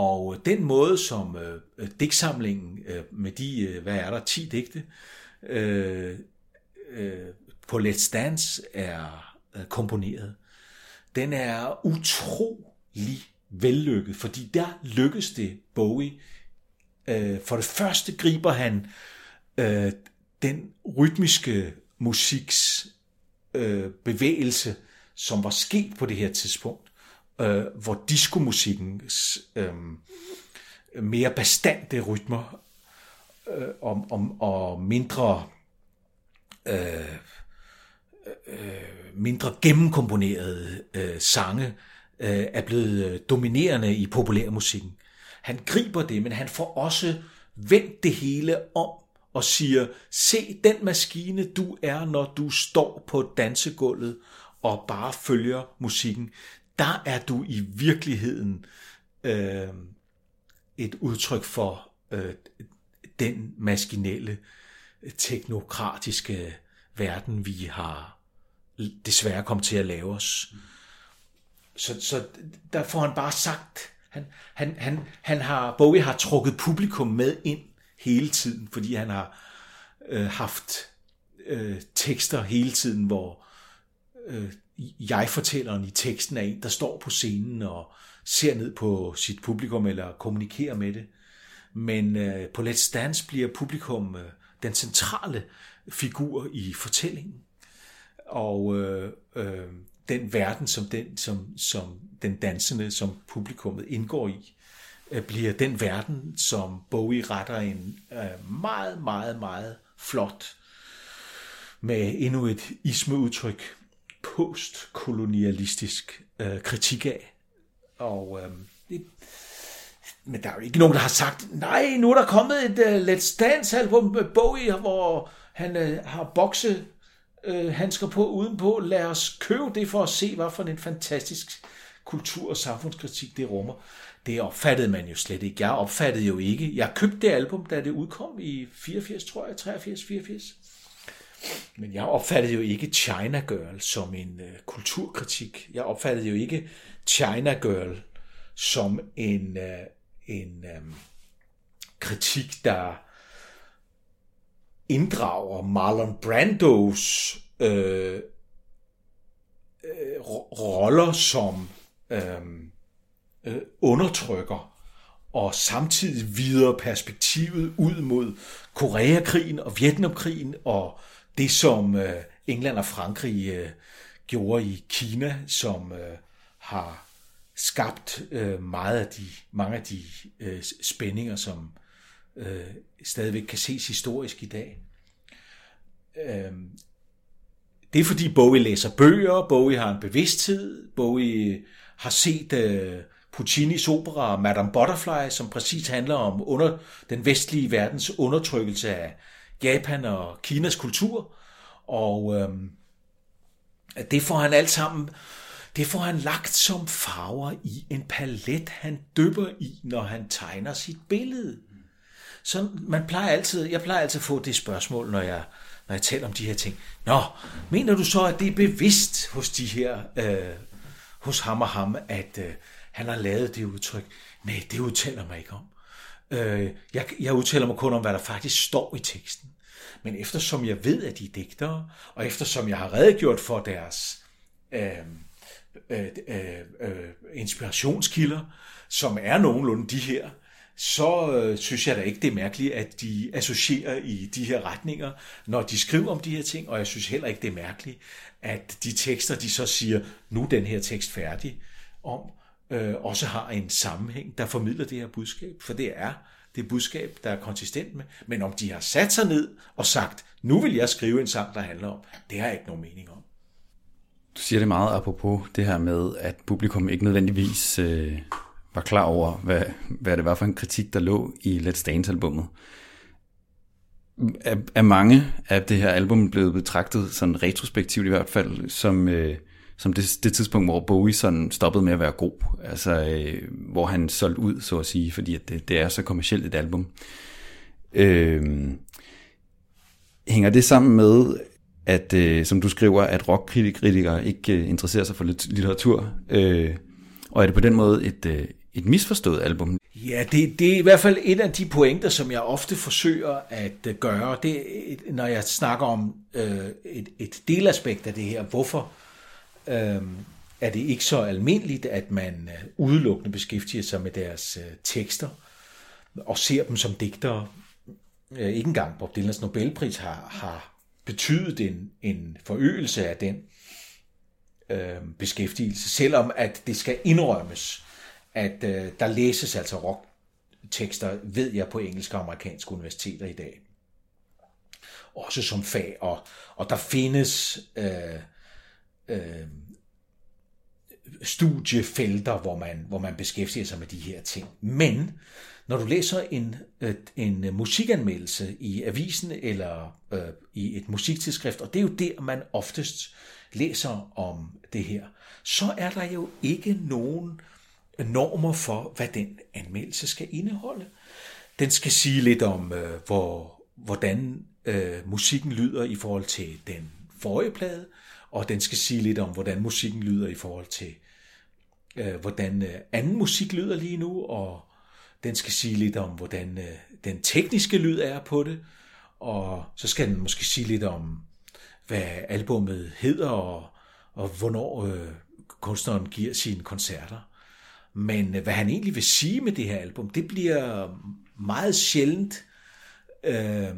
Og 0.01 0.43
den 0.45 0.65
måde, 0.65 0.99
som 0.99 1.37
øh, 1.37 1.89
digtsamlingen 2.01 2.79
øh, 2.87 3.05
med 3.11 3.33
de, 3.33 3.61
øh, 3.61 3.83
hvad 3.83 3.97
er 3.97 4.11
der, 4.11 4.25
10 4.25 4.47
digte, 4.47 4.85
øh, 5.43 6.19
øh, 6.91 7.27
på 7.69 7.79
Let's 7.79 8.11
Dance 8.13 8.63
er 8.75 9.37
øh, 9.55 9.65
komponeret, 9.65 10.35
den 11.15 11.33
er 11.33 11.87
utrolig 11.87 13.19
vellykket, 13.51 14.17
fordi 14.17 14.51
der 14.55 14.79
lykkes 14.83 15.31
det 15.31 15.61
Bowie. 15.75 16.13
Øh, 17.09 17.39
for 17.45 17.57
det 17.57 17.65
første 17.65 18.17
griber 18.17 18.53
han 18.53 18.87
øh, 19.59 19.93
den 20.43 20.71
rytmiske 20.99 21.75
musiks 21.99 22.87
øh, 23.55 23.91
bevægelse, 23.91 24.77
som 25.15 25.45
var 25.45 25.51
sket 25.51 25.93
på 25.99 26.07
det 26.07 26.17
her 26.17 26.33
tidspunkt, 26.33 26.90
øh, 27.41 27.65
hvor 27.83 28.05
diskomusikkens 28.09 29.39
øh, 29.57 29.75
mere 31.03 31.31
bastante 31.31 32.01
rytmer 32.01 32.61
øh, 33.57 33.69
om, 33.83 34.13
om, 34.13 34.41
og 34.41 34.83
mindre 34.83 35.47
øh, 36.67 37.19
øh, 38.47 39.01
mindre 39.15 39.55
gennemkomponerede 39.63 40.85
øh, 40.95 41.21
sange 41.21 41.67
øh, 42.19 42.47
er 42.53 42.63
blevet 42.63 43.05
øh, 43.05 43.21
dominerende 43.29 43.95
i 43.95 44.07
populærmusikken. 44.07 44.97
Han 45.43 45.61
griber 45.67 46.07
det, 46.07 46.23
men 46.23 46.33
han 46.33 46.49
får 46.49 46.77
også 46.77 47.15
vendt 47.55 48.03
det 48.03 48.15
hele 48.15 48.77
om 48.77 48.91
og 49.33 49.45
siger, 49.45 49.87
se 50.11 50.61
den 50.65 50.77
maskine 50.83 51.45
du 51.45 51.77
er, 51.83 52.05
når 52.05 52.33
du 52.37 52.51
står 52.51 53.05
på 53.07 53.33
dansegulvet 53.37 54.19
og 54.63 54.85
bare 54.89 55.13
følger 55.13 55.63
musikken. 55.79 56.31
Der 56.81 57.03
er 57.07 57.19
du 57.19 57.45
i 57.49 57.61
virkeligheden 57.61 58.65
øh, 59.25 59.69
et 60.79 60.95
udtryk 61.01 61.45
for 61.45 61.91
øh, 62.11 62.35
den 63.19 63.55
maskinelle, 63.59 64.39
teknokratiske 65.19 66.57
verden, 66.97 67.47
vi 67.47 67.69
har 67.71 68.19
desværre 69.07 69.43
kommet 69.43 69.65
til 69.65 69.77
at 69.77 69.87
lave 69.87 70.15
os. 70.15 70.55
Så, 71.77 72.01
så 72.01 72.27
der 72.73 72.83
får 72.83 73.01
han 73.01 73.15
bare 73.15 73.33
sagt, 73.33 73.79
han, 74.09 74.27
han, 74.55 74.75
han, 74.79 75.01
han 75.23 75.41
har, 75.41 75.75
Bowie 75.79 76.03
har 76.03 76.17
trukket 76.17 76.57
publikum 76.57 77.09
med 77.09 77.37
ind 77.45 77.61
hele 77.99 78.29
tiden, 78.29 78.69
fordi 78.73 78.95
han 78.95 79.11
har 79.11 79.39
øh, 80.09 80.27
haft 80.27 80.73
øh, 81.47 81.83
tekster 81.95 82.43
hele 82.43 82.71
tiden, 82.71 83.05
hvor 83.05 83.45
øh, 84.27 84.53
jeg-fortælleren 85.01 85.85
i 85.85 85.91
teksten 85.91 86.37
er 86.37 86.41
en, 86.41 86.63
der 86.63 86.69
står 86.69 86.99
på 86.99 87.11
scenen 87.11 87.63
og 87.63 87.93
ser 88.25 88.55
ned 88.55 88.75
på 88.75 89.15
sit 89.17 89.43
publikum 89.43 89.87
eller 89.87 90.13
kommunikerer 90.13 90.75
med 90.75 90.93
det. 90.93 91.07
Men 91.73 92.17
øh, 92.17 92.49
på 92.49 92.63
Let's 92.63 92.91
Dance 92.93 93.27
bliver 93.27 93.49
publikum 93.55 94.17
øh, 94.17 94.31
den 94.63 94.75
centrale 94.75 95.45
figur 95.89 96.49
i 96.53 96.73
fortællingen. 96.73 97.35
Og 98.27 98.77
øh, 98.77 99.13
øh, 99.37 99.65
den 100.09 100.33
verden, 100.33 100.67
som 100.67 100.85
den, 100.85 101.17
som, 101.17 101.59
som 101.59 102.01
den 102.23 102.37
dansende, 102.37 102.91
som 102.91 103.17
publikummet 103.29 103.85
indgår 103.89 104.29
i, 104.29 104.55
øh, 105.11 105.23
bliver 105.23 105.53
den 105.53 105.81
verden, 105.81 106.35
som 106.37 106.83
Bowie 106.91 107.23
retter 107.23 107.57
en 107.57 107.99
øh, 108.13 108.51
meget, 108.61 109.03
meget, 109.03 109.39
meget 109.39 109.77
flot 109.97 110.57
med 111.81 112.15
endnu 112.19 112.47
et 112.47 112.71
ismeudtryk 112.85 113.63
postkolonialistisk 114.23 116.23
øh, 116.39 116.63
kritik 116.63 117.07
af. 117.07 117.35
Og 117.99 118.41
øh, 118.43 118.51
det, 118.89 119.05
men 120.25 120.43
der 120.43 120.51
er 120.51 120.55
jo 120.55 120.61
ikke 120.61 120.79
nogen, 120.79 120.95
der 120.95 121.01
har 121.01 121.09
sagt, 121.09 121.61
nej, 121.61 121.97
nu 121.99 122.11
er 122.11 122.15
der 122.15 122.27
kommet 122.27 122.65
et 122.65 122.79
uh, 122.79 123.07
Let's 123.07 123.37
Dance 123.39 123.79
album 123.79 124.05
med 124.05 124.21
øh, 124.21 124.33
Bowie, 124.35 124.73
hvor 124.73 125.31
han 125.53 125.77
uh, 125.77 126.05
har 126.05 126.33
bokse 126.35 126.85
uh, 127.49 127.73
handsker 127.73 128.07
på 128.07 128.27
udenpå. 128.27 128.79
Lad 128.79 129.05
os 129.05 129.39
købe 129.41 129.71
det 129.75 129.89
for 129.89 130.03
at 130.03 130.09
se, 130.09 130.37
hvad 130.37 130.51
for 130.51 130.63
en 130.63 130.79
fantastisk 130.79 131.67
kultur- 132.05 132.51
og 132.51 132.57
samfundskritik 132.57 133.37
det 133.37 133.51
rummer. 133.51 133.75
Det 134.27 134.41
opfattede 134.41 134.89
man 134.89 135.09
jo 135.09 135.15
slet 135.15 135.43
ikke. 135.43 135.63
Jeg 135.63 135.71
opfattede 135.71 136.25
jo 136.25 136.39
ikke. 136.39 136.73
Jeg 136.75 136.93
købte 136.97 137.19
det 137.19 137.29
album, 137.29 137.67
da 137.67 137.81
det 137.81 137.91
udkom 137.91 138.39
i 138.39 138.67
84, 138.73 139.25
tror 139.25 139.47
jeg, 139.47 139.57
83, 139.57 140.05
84. 140.05 140.43
Men 141.77 141.95
jeg 141.95 142.05
opfattede 142.05 142.55
jo 142.55 142.61
ikke 142.61 142.87
China 142.87 143.43
Girl 143.49 143.81
som 143.81 144.15
en 144.15 144.41
øh, 144.41 144.59
kulturkritik. 144.67 145.71
Jeg 145.75 145.83
opfattede 145.83 146.29
jo 146.29 146.35
ikke 146.35 146.69
China 147.07 147.59
Girl 147.63 148.03
som 148.55 149.01
en, 149.17 149.57
øh, 149.57 149.87
en 150.27 150.65
øh, 150.65 150.83
kritik, 152.01 152.65
der 152.65 152.95
inddrager 154.89 155.63
Marlon 155.63 156.17
Brandos 156.23 157.37
øh, 157.61 158.21
øh, 159.85 160.21
roller 160.61 161.13
som 161.13 161.69
øh, 162.11 162.23
øh, 163.45 163.63
undertrykker, 163.81 164.77
og 165.33 165.55
samtidig 165.55 166.37
videre 166.37 166.77
perspektivet 166.77 167.75
ud 167.77 168.01
mod 168.01 168.37
Koreakrigen 168.75 169.61
og 169.61 169.81
Vietnamkrigen 169.81 170.55
og 170.65 170.99
det, 171.39 171.51
som 171.51 171.97
øh, 171.97 172.23
England 172.47 172.79
og 172.79 172.85
Frankrig 172.85 173.49
øh, 173.49 173.69
gjorde 174.27 174.65
i 174.65 174.85
Kina, 174.89 175.39
som 175.47 175.93
øh, 175.93 176.17
har 176.59 177.07
skabt 177.55 178.23
meget 178.61 178.99
af 178.99 179.07
de, 179.07 179.23
mange 179.53 179.77
af 179.77 179.83
de 179.83 180.03
spændinger, 180.83 181.37
som 181.37 181.71
stadigvæk 183.05 183.43
kan 183.43 183.59
ses 183.59 183.89
historisk 183.89 184.43
i 184.43 184.47
dag. 184.47 184.79
Øhm, 186.27 186.71
det 187.93 188.01
er 188.01 188.05
fordi 188.05 188.29
Bowie 188.35 188.63
læser 188.63 188.91
bøger, 188.97 189.47
Bowie 189.49 189.79
har 189.79 189.95
en 189.95 190.01
bevidsthed, 190.01 190.89
Bowie 190.97 191.65
har 191.97 192.11
set 192.11 192.53
øh, 192.53 193.01
Puccinis 193.33 193.89
opera 193.89 194.37
Madame 194.37 194.73
Butterfly, 194.73 195.31
som 195.31 195.51
præcis 195.51 195.89
handler 195.89 196.15
om 196.15 196.43
under, 196.49 196.79
den 197.11 197.25
vestlige 197.25 197.71
verdens 197.71 198.19
undertrykkelse 198.19 198.97
af 198.97 199.17
Japan 199.63 200.05
og 200.05 200.43
Kinas 200.43 200.77
kultur. 200.77 201.33
Og 201.89 202.41
øh, 202.41 202.49
det 204.11 204.23
får 204.23 204.39
han 204.39 204.53
alt 204.53 204.71
sammen 204.71 205.11
det 205.77 205.87
får 205.87 205.99
han 205.99 206.19
lagt 206.19 206.55
som 206.55 206.87
farver 206.87 207.53
i 207.65 207.87
en 207.91 208.03
palet, 208.09 208.69
han 208.69 209.01
dypper 209.17 209.49
i, 209.61 209.81
når 209.83 210.03
han 210.03 210.29
tegner 210.29 210.73
sit 210.73 210.97
billede. 211.09 211.59
Så 212.43 212.69
man 212.75 213.07
plejer 213.07 213.29
altid, 213.29 213.65
jeg 213.65 213.83
plejer 213.83 214.01
altid 214.01 214.19
at 214.19 214.25
få 214.25 214.43
det 214.43 214.57
spørgsmål, 214.57 215.11
når 215.11 215.21
jeg, 215.21 215.45
når 215.89 215.95
jeg 215.95 216.03
taler 216.03 216.27
om 216.27 216.33
de 216.33 216.47
her 216.47 216.55
ting. 216.55 216.79
Nå, 217.07 217.23
mener 217.71 217.95
du 217.95 218.05
så, 218.05 218.25
at 218.25 218.39
det 218.39 218.49
er 218.49 218.55
bevidst 218.55 219.29
hos 219.29 219.51
de 219.51 219.67
her, 219.67 219.99
øh, 220.17 220.55
hos 221.19 221.41
ham 221.41 221.63
og 221.63 221.69
ham, 221.69 221.97
at 222.09 222.39
øh, 222.39 222.55
han 222.93 223.07
har 223.07 223.17
lavet 223.17 223.57
det 223.57 223.65
udtryk? 223.65 224.05
Nej, 224.45 224.67
det 224.71 224.81
udtaler 224.81 225.27
mig 225.27 225.39
ikke 225.39 225.53
om. 225.53 225.65
Øh, 226.31 226.71
jeg, 226.95 227.07
jeg 227.21 227.33
udtaler 227.33 227.67
mig 227.67 227.77
kun 227.77 227.93
om, 227.93 228.01
hvad 228.01 228.13
der 228.13 228.19
faktisk 228.19 228.65
står 228.65 228.97
i 228.97 228.99
teksten. 228.99 229.51
Men 230.03 230.17
eftersom 230.17 230.65
jeg 230.65 230.85
ved, 230.85 231.05
at 231.05 231.19
de 231.19 231.25
er 231.25 231.33
digtere, 231.35 231.89
og 232.15 232.27
eftersom 232.27 232.69
jeg 232.69 232.79
har 232.79 232.93
redegjort 232.93 233.41
for 233.41 233.61
deres 233.61 234.23
øh, 234.73 234.91
øh, 235.91 236.07
øh, 236.29 236.61
øh, 236.81 237.09
inspirationskilder, 237.35 238.41
som 238.89 239.19
er 239.21 239.39
nogenlunde 239.39 239.89
de 239.89 239.99
her, 239.99 240.31
så 240.77 241.33
øh, 241.33 241.59
synes 241.59 241.87
jeg 241.87 241.97
da 241.97 242.01
ikke, 242.03 242.21
det 242.21 242.29
er 242.29 242.35
mærkeligt, 242.35 242.75
at 242.75 243.01
de 243.01 243.31
associerer 243.35 243.97
i 243.97 244.27
de 244.35 244.45
her 244.45 244.63
retninger, 244.63 245.13
når 245.47 245.63
de 245.63 245.79
skriver 245.79 246.11
om 246.11 246.21
de 246.21 246.37
her 246.37 246.43
ting, 246.43 246.69
og 246.69 246.79
jeg 246.79 246.87
synes 246.87 247.09
heller 247.09 247.29
ikke, 247.29 247.43
det 247.43 247.49
er 247.49 247.53
mærkeligt, 247.53 247.99
at 248.43 248.79
de 248.85 248.93
tekster, 248.93 249.37
de 249.37 249.51
så 249.51 249.67
siger, 249.67 250.01
nu 250.31 250.43
er 250.43 250.49
den 250.49 250.67
her 250.67 250.81
tekst 250.81 251.11
færdig, 251.11 251.59
om, 252.03 252.21
øh, 252.71 252.95
også 253.01 253.27
har 253.27 253.49
en 253.49 253.71
sammenhæng, 253.71 254.39
der 254.39 254.47
formidler 254.47 254.85
det 254.85 254.99
her 254.99 255.07
budskab, 255.07 255.57
for 255.61 255.73
det 255.73 255.93
er 255.97 256.13
det 256.57 256.69
budskab, 256.69 257.19
der 257.25 257.31
er 257.31 257.41
konsistent 257.41 257.95
med, 257.95 258.05
men 258.27 258.43
om 258.43 258.53
de 258.53 258.73
har 258.73 258.81
sat 258.81 259.13
sig 259.13 259.29
ned 259.29 259.49
og 259.77 259.87
sagt, 259.87 260.25
nu 260.43 260.61
vil 260.61 260.75
jeg 260.75 260.89
skrive 260.89 261.21
en 261.21 261.27
sang, 261.27 261.55
der 261.55 261.61
handler 261.61 261.89
om, 261.89 261.99
det 262.31 262.39
har 262.39 262.47
jeg 262.47 262.55
ikke 262.55 262.67
nogen 262.67 262.83
mening 262.83 263.11
om. 263.11 263.23
Du 264.37 264.41
siger 264.41 264.61
det 264.61 264.69
meget 264.69 264.97
apropos 264.97 265.49
det 265.57 265.67
her 265.67 265.79
med, 265.79 266.17
at 266.21 266.37
publikum 266.47 266.89
ikke 266.89 267.05
nødvendigvis 267.05 267.79
øh, 267.79 268.19
var 268.75 268.81
klar 268.81 269.03
over, 269.03 269.33
hvad, 269.33 269.63
hvad 269.89 270.17
det 270.17 270.25
var 270.25 270.35
for 270.35 270.45
en 270.45 270.55
kritik, 270.55 270.93
der 270.93 271.01
lå 271.01 271.35
i 271.41 271.59
Let's 271.59 271.83
Dance-albummet. 271.87 272.47
Er, 274.41 274.57
er 274.75 274.83
mange 274.83 275.25
af 275.49 275.63
det 275.63 275.77
her 275.77 275.89
album 275.89 276.31
blevet 276.31 276.53
betragtet 276.53 277.13
sådan 277.13 277.43
retrospektivt 277.43 278.07
i 278.07 278.09
hvert 278.09 278.29
fald, 278.29 278.69
som, 278.69 279.09
øh, 279.09 279.37
som 279.81 279.93
det, 279.93 280.19
det 280.23 280.33
tidspunkt, 280.33 280.67
hvor 280.67 280.81
Bowie 280.81 281.15
sådan 281.15 281.51
stoppede 281.51 281.85
med 281.85 281.93
at 281.93 282.01
være 282.01 282.11
god. 282.11 282.33
Altså, 282.65 283.05
øh, 283.05 283.43
hvor 283.51 283.87
han 283.87 284.09
solgte 284.09 284.41
ud, 284.41 284.61
så 284.61 284.79
at 284.79 284.87
sige, 284.87 285.13
fordi 285.13 285.35
at 285.35 285.49
det, 285.49 285.69
det 285.69 285.81
er 285.81 285.89
så 285.89 286.03
kommercielt 286.03 286.47
et 286.47 286.55
album. 286.55 286.87
Øh, 287.93 288.43
hænger 290.29 290.51
det 290.51 290.65
sammen 290.65 290.97
med, 290.97 291.37
at, 291.87 292.13
øh, 292.15 292.45
som 292.45 292.61
du 292.61 292.69
skriver, 292.69 293.03
at 293.03 293.29
rockkritikere 293.29 294.27
ikke 294.27 294.53
øh, 294.53 294.69
interesserer 294.69 295.05
sig 295.05 295.17
for 295.17 295.25
litteratur, 295.25 296.13
øh, 296.29 296.77
og 297.31 297.43
er 297.43 297.47
det 297.47 297.55
på 297.55 297.61
den 297.61 297.75
måde 297.75 298.05
et, 298.05 298.27
øh, 298.27 298.45
et 298.75 298.85
misforstået 298.87 299.43
album. 299.43 299.79
Ja, 299.95 300.25
det, 300.33 300.59
det 300.59 300.73
er 300.73 300.79
i 300.79 300.83
hvert 300.83 301.01
fald 301.01 301.17
et 301.23 301.41
af 301.41 301.53
de 301.53 301.67
pointer, 301.67 302.09
som 302.09 302.31
jeg 302.31 302.41
ofte 302.41 302.77
forsøger 302.77 303.39
at 303.49 303.87
øh, 303.87 303.95
gøre, 303.95 304.37
det, 304.43 304.63
når 305.11 305.27
jeg 305.27 305.45
snakker 305.45 305.87
om 305.87 306.15
øh, 306.35 306.67
et, 306.85 307.09
et 307.19 307.43
delaspekt 307.49 308.07
af 308.07 308.15
det 308.15 308.25
her. 308.25 308.43
Hvorfor 308.43 308.93
øh, 309.67 310.03
er 310.61 310.71
det 310.71 310.81
ikke 310.81 311.05
så 311.05 311.23
almindeligt, 311.23 311.87
at 311.87 312.11
man 312.11 312.51
øh, 312.53 312.69
udelukkende 312.77 313.31
beskæftiger 313.31 313.83
sig 313.83 314.01
med 314.01 314.11
deres 314.11 314.57
øh, 314.57 314.73
tekster 314.85 315.29
og 316.17 316.39
ser 316.39 316.65
dem 316.65 316.77
som 316.77 316.95
digtere? 316.95 317.49
Øh, 318.31 318.49
ikke 318.49 318.69
engang 318.69 318.99
Bob 318.99 319.17
Dylans 319.17 319.41
Nobelpris 319.41 319.97
har, 319.97 320.29
har 320.31 320.75
betydet 321.05 321.61
en, 321.61 321.91
en 322.03 322.37
forøgelse 322.45 323.09
af 323.09 323.17
den 323.17 323.43
øh, 324.71 324.97
beskæftigelse, 325.19 325.91
selvom 325.91 326.31
at 326.37 326.63
det 326.67 326.77
skal 326.77 326.99
indrømmes, 327.05 327.85
at 328.35 328.65
øh, 328.65 328.93
der 329.01 329.07
læses 329.07 329.57
altså 329.57 329.77
rocktekster, 329.77 331.19
ved 331.23 331.53
jeg, 331.53 331.69
på 331.69 331.79
engelske 331.79 332.17
og 332.17 332.23
amerikanske 332.23 332.73
universiteter 332.73 333.27
i 333.27 333.33
dag. 333.33 333.61
Også 335.15 335.43
som 335.43 335.63
fag, 335.63 335.97
og, 336.01 336.27
og 336.57 336.71
der 336.71 336.77
findes 336.77 337.59
øh, 337.77 338.21
øh, 339.11 339.47
studiefelter, 341.23 342.39
hvor 342.39 342.59
man, 342.59 342.85
hvor 342.89 342.99
man 342.99 343.15
beskæftiger 343.17 343.65
sig 343.65 343.79
med 343.79 343.87
de 343.87 343.97
her 343.97 344.23
ting. 344.23 344.49
Men 344.61 345.13
når 345.67 345.77
du 345.77 345.87
læser 345.87 346.21
en, 346.31 346.57
en 347.17 347.47
musikanmeldelse 347.53 348.57
i 348.61 348.83
avisen 348.83 349.33
eller 349.33 350.01
øh, 350.13 350.21
i 350.55 350.77
et 350.77 350.89
musiktidsskrift, 350.89 351.61
og 351.61 351.73
det 351.73 351.79
er 351.79 351.83
jo 351.83 351.89
der, 351.89 352.21
man 352.21 352.43
oftest 352.53 353.15
læser 353.53 354.19
om 354.19 354.51
det 354.73 354.85
her, 354.85 355.07
så 355.43 355.75
er 355.79 355.91
der 355.91 356.05
jo 356.05 356.29
ikke 356.43 356.79
nogen 356.83 357.41
normer 357.99 358.53
for, 358.53 358.93
hvad 358.97 359.09
den 359.15 359.39
anmeldelse 359.55 360.07
skal 360.07 360.29
indeholde. 360.31 360.87
Den 361.59 361.71
skal 361.71 361.93
sige 361.93 362.21
lidt 362.21 362.43
om, 362.43 362.73
øh, 362.73 363.01
hvor, 363.07 363.63
hvordan 363.75 364.45
øh, 364.65 365.11
musikken 365.11 365.53
lyder 365.53 365.85
i 365.85 365.95
forhold 365.95 366.25
til 366.25 366.61
den 366.67 366.91
forrige 367.19 367.51
plade, 367.51 367.87
og 368.31 368.49
den 368.49 368.61
skal 368.61 368.79
sige 368.79 369.01
lidt 369.01 369.19
om, 369.19 369.31
hvordan 369.31 369.63
musikken 369.63 370.03
lyder 370.03 370.29
i 370.29 370.35
forhold 370.35 370.67
til, 370.67 370.95
øh, 371.97 372.15
hvordan 372.15 372.63
øh, 372.63 372.75
anden 372.93 373.17
musik 373.17 373.53
lyder 373.53 373.77
lige 373.77 373.97
nu, 373.97 374.25
og 374.25 374.61
den 375.25 375.35
skal 375.35 375.53
sige 375.53 375.75
lidt 375.75 375.97
om, 375.97 376.11
hvordan 376.11 376.59
øh, 376.59 376.77
den 377.05 377.23
tekniske 377.23 377.79
lyd 377.79 377.99
er 377.99 378.21
på 378.21 378.43
det, 378.43 378.65
og 379.21 379.65
så 379.77 379.89
skal 379.89 380.09
den 380.09 380.21
måske 380.21 380.45
sige 380.45 380.67
lidt 380.67 380.83
om, 380.83 381.19
hvad 381.87 382.09
albummet 382.29 382.93
hedder, 382.97 383.29
og, 383.29 383.67
og 384.15 384.29
hvornår 384.29 384.85
øh, 384.85 385.09
kunstneren 385.61 386.09
giver 386.09 386.35
sine 386.35 386.63
koncerter. 386.63 387.29
Men 387.95 388.35
øh, 388.35 388.43
hvad 388.43 388.53
han 388.53 388.69
egentlig 388.69 388.95
vil 388.95 389.03
sige 389.03 389.41
med 389.41 389.53
det 389.53 389.65
her 389.65 389.77
album, 389.77 390.11
det 390.11 390.29
bliver 390.29 390.99
meget 391.41 391.75
sjældent 391.75 392.45
øh, 393.25 393.75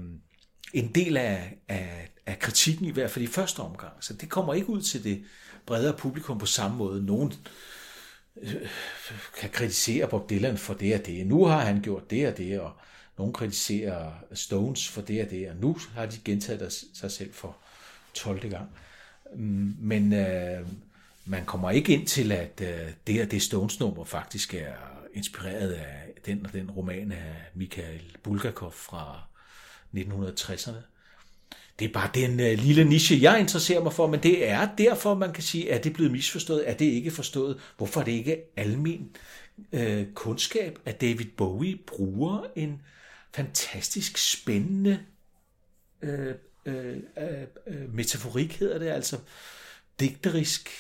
en 0.73 0.89
del 0.95 1.17
af, 1.17 1.59
af, 1.69 2.11
af 2.27 2.39
kritikken, 2.39 2.87
i 2.87 2.91
hvert 2.91 3.11
fald 3.11 3.25
i 3.25 3.29
første 3.29 3.61
omgang. 3.61 3.93
Så 4.01 4.15
det 4.15 4.29
kommer 4.29 4.55
ikke 4.55 4.69
ud 4.69 4.83
til 4.83 5.05
det 5.05 5.25
bredere 5.67 5.97
publikum 5.97 6.39
på 6.39 6.47
samme 6.47 6.77
måde. 6.77 7.07
Nogen 7.07 7.33
øh, 8.43 8.55
kan 9.39 9.51
kritisere 9.51 10.09
Bob 10.09 10.31
Dylan 10.31 10.59
for 10.59 10.75
det 10.75 10.95
og 10.95 11.07
det. 11.07 11.27
Nu 11.27 11.45
har 11.45 11.61
han 11.61 11.83
gjort 11.83 12.11
det 12.11 12.29
og 12.29 12.37
det, 12.37 12.61
og 12.61 12.73
nogen 13.19 13.33
kritiserer 13.33 14.13
Stones 14.33 14.89
for 14.89 15.03
det 15.03 15.25
og 15.25 15.31
det, 15.31 15.51
og 15.51 15.57
nu 15.57 15.77
har 15.95 16.07
de 16.07 16.19
gentaget 16.25 16.85
sig 16.95 17.11
selv 17.11 17.33
for 17.33 17.57
12. 18.15 18.51
gang. 18.51 18.69
Mm, 19.35 19.77
men 19.79 20.13
øh, 20.13 20.67
man 21.25 21.45
kommer 21.45 21.71
ikke 21.71 21.93
ind 21.93 22.07
til, 22.07 22.33
at 22.33 22.61
øh, 22.61 22.93
det 23.07 23.23
og 23.23 23.31
det 23.31 23.43
Stones-nummer 23.43 24.05
faktisk 24.05 24.55
er 24.55 24.75
inspireret 25.15 25.73
af 25.73 26.13
den 26.27 26.47
og 26.47 26.53
den 26.53 26.71
roman 26.71 27.13
af 27.13 27.35
Mikhail 27.55 28.17
Bulgakov 28.23 28.73
fra 28.73 29.32
1960'erne. 29.97 30.93
Det 31.79 31.89
er 31.89 31.93
bare 31.93 32.11
den 32.15 32.41
øh, 32.41 32.59
lille 32.59 32.85
niche, 32.85 33.23
jeg 33.23 33.41
interesserer 33.41 33.83
mig 33.83 33.93
for, 33.93 34.07
men 34.07 34.23
det 34.23 34.49
er 34.49 34.69
derfor, 34.79 35.15
man 35.15 35.33
kan 35.33 35.43
sige, 35.43 35.73
at 35.73 35.85
det 35.85 35.91
er 35.91 35.95
blevet 35.95 36.13
misforstået, 36.13 36.71
er 36.71 36.75
det 36.75 36.85
ikke 36.85 37.11
forstået, 37.11 37.61
hvorfor 37.77 38.01
er 38.01 38.05
det 38.05 38.13
ikke 38.13 38.43
almen 38.57 39.17
øh, 39.73 40.07
kundskab, 40.15 40.79
at 40.85 41.01
David 41.01 41.27
Bowie 41.37 41.79
bruger 41.87 42.47
en 42.57 42.83
fantastisk 43.35 44.19
spændende 44.19 45.01
øh, 46.03 46.35
øh, 46.67 46.97
øh, 47.19 47.43
øh 47.67 47.95
metaforik, 47.95 48.57
hedder 48.57 48.79
det 48.79 48.89
altså, 48.89 49.19
digterisk 50.01 50.71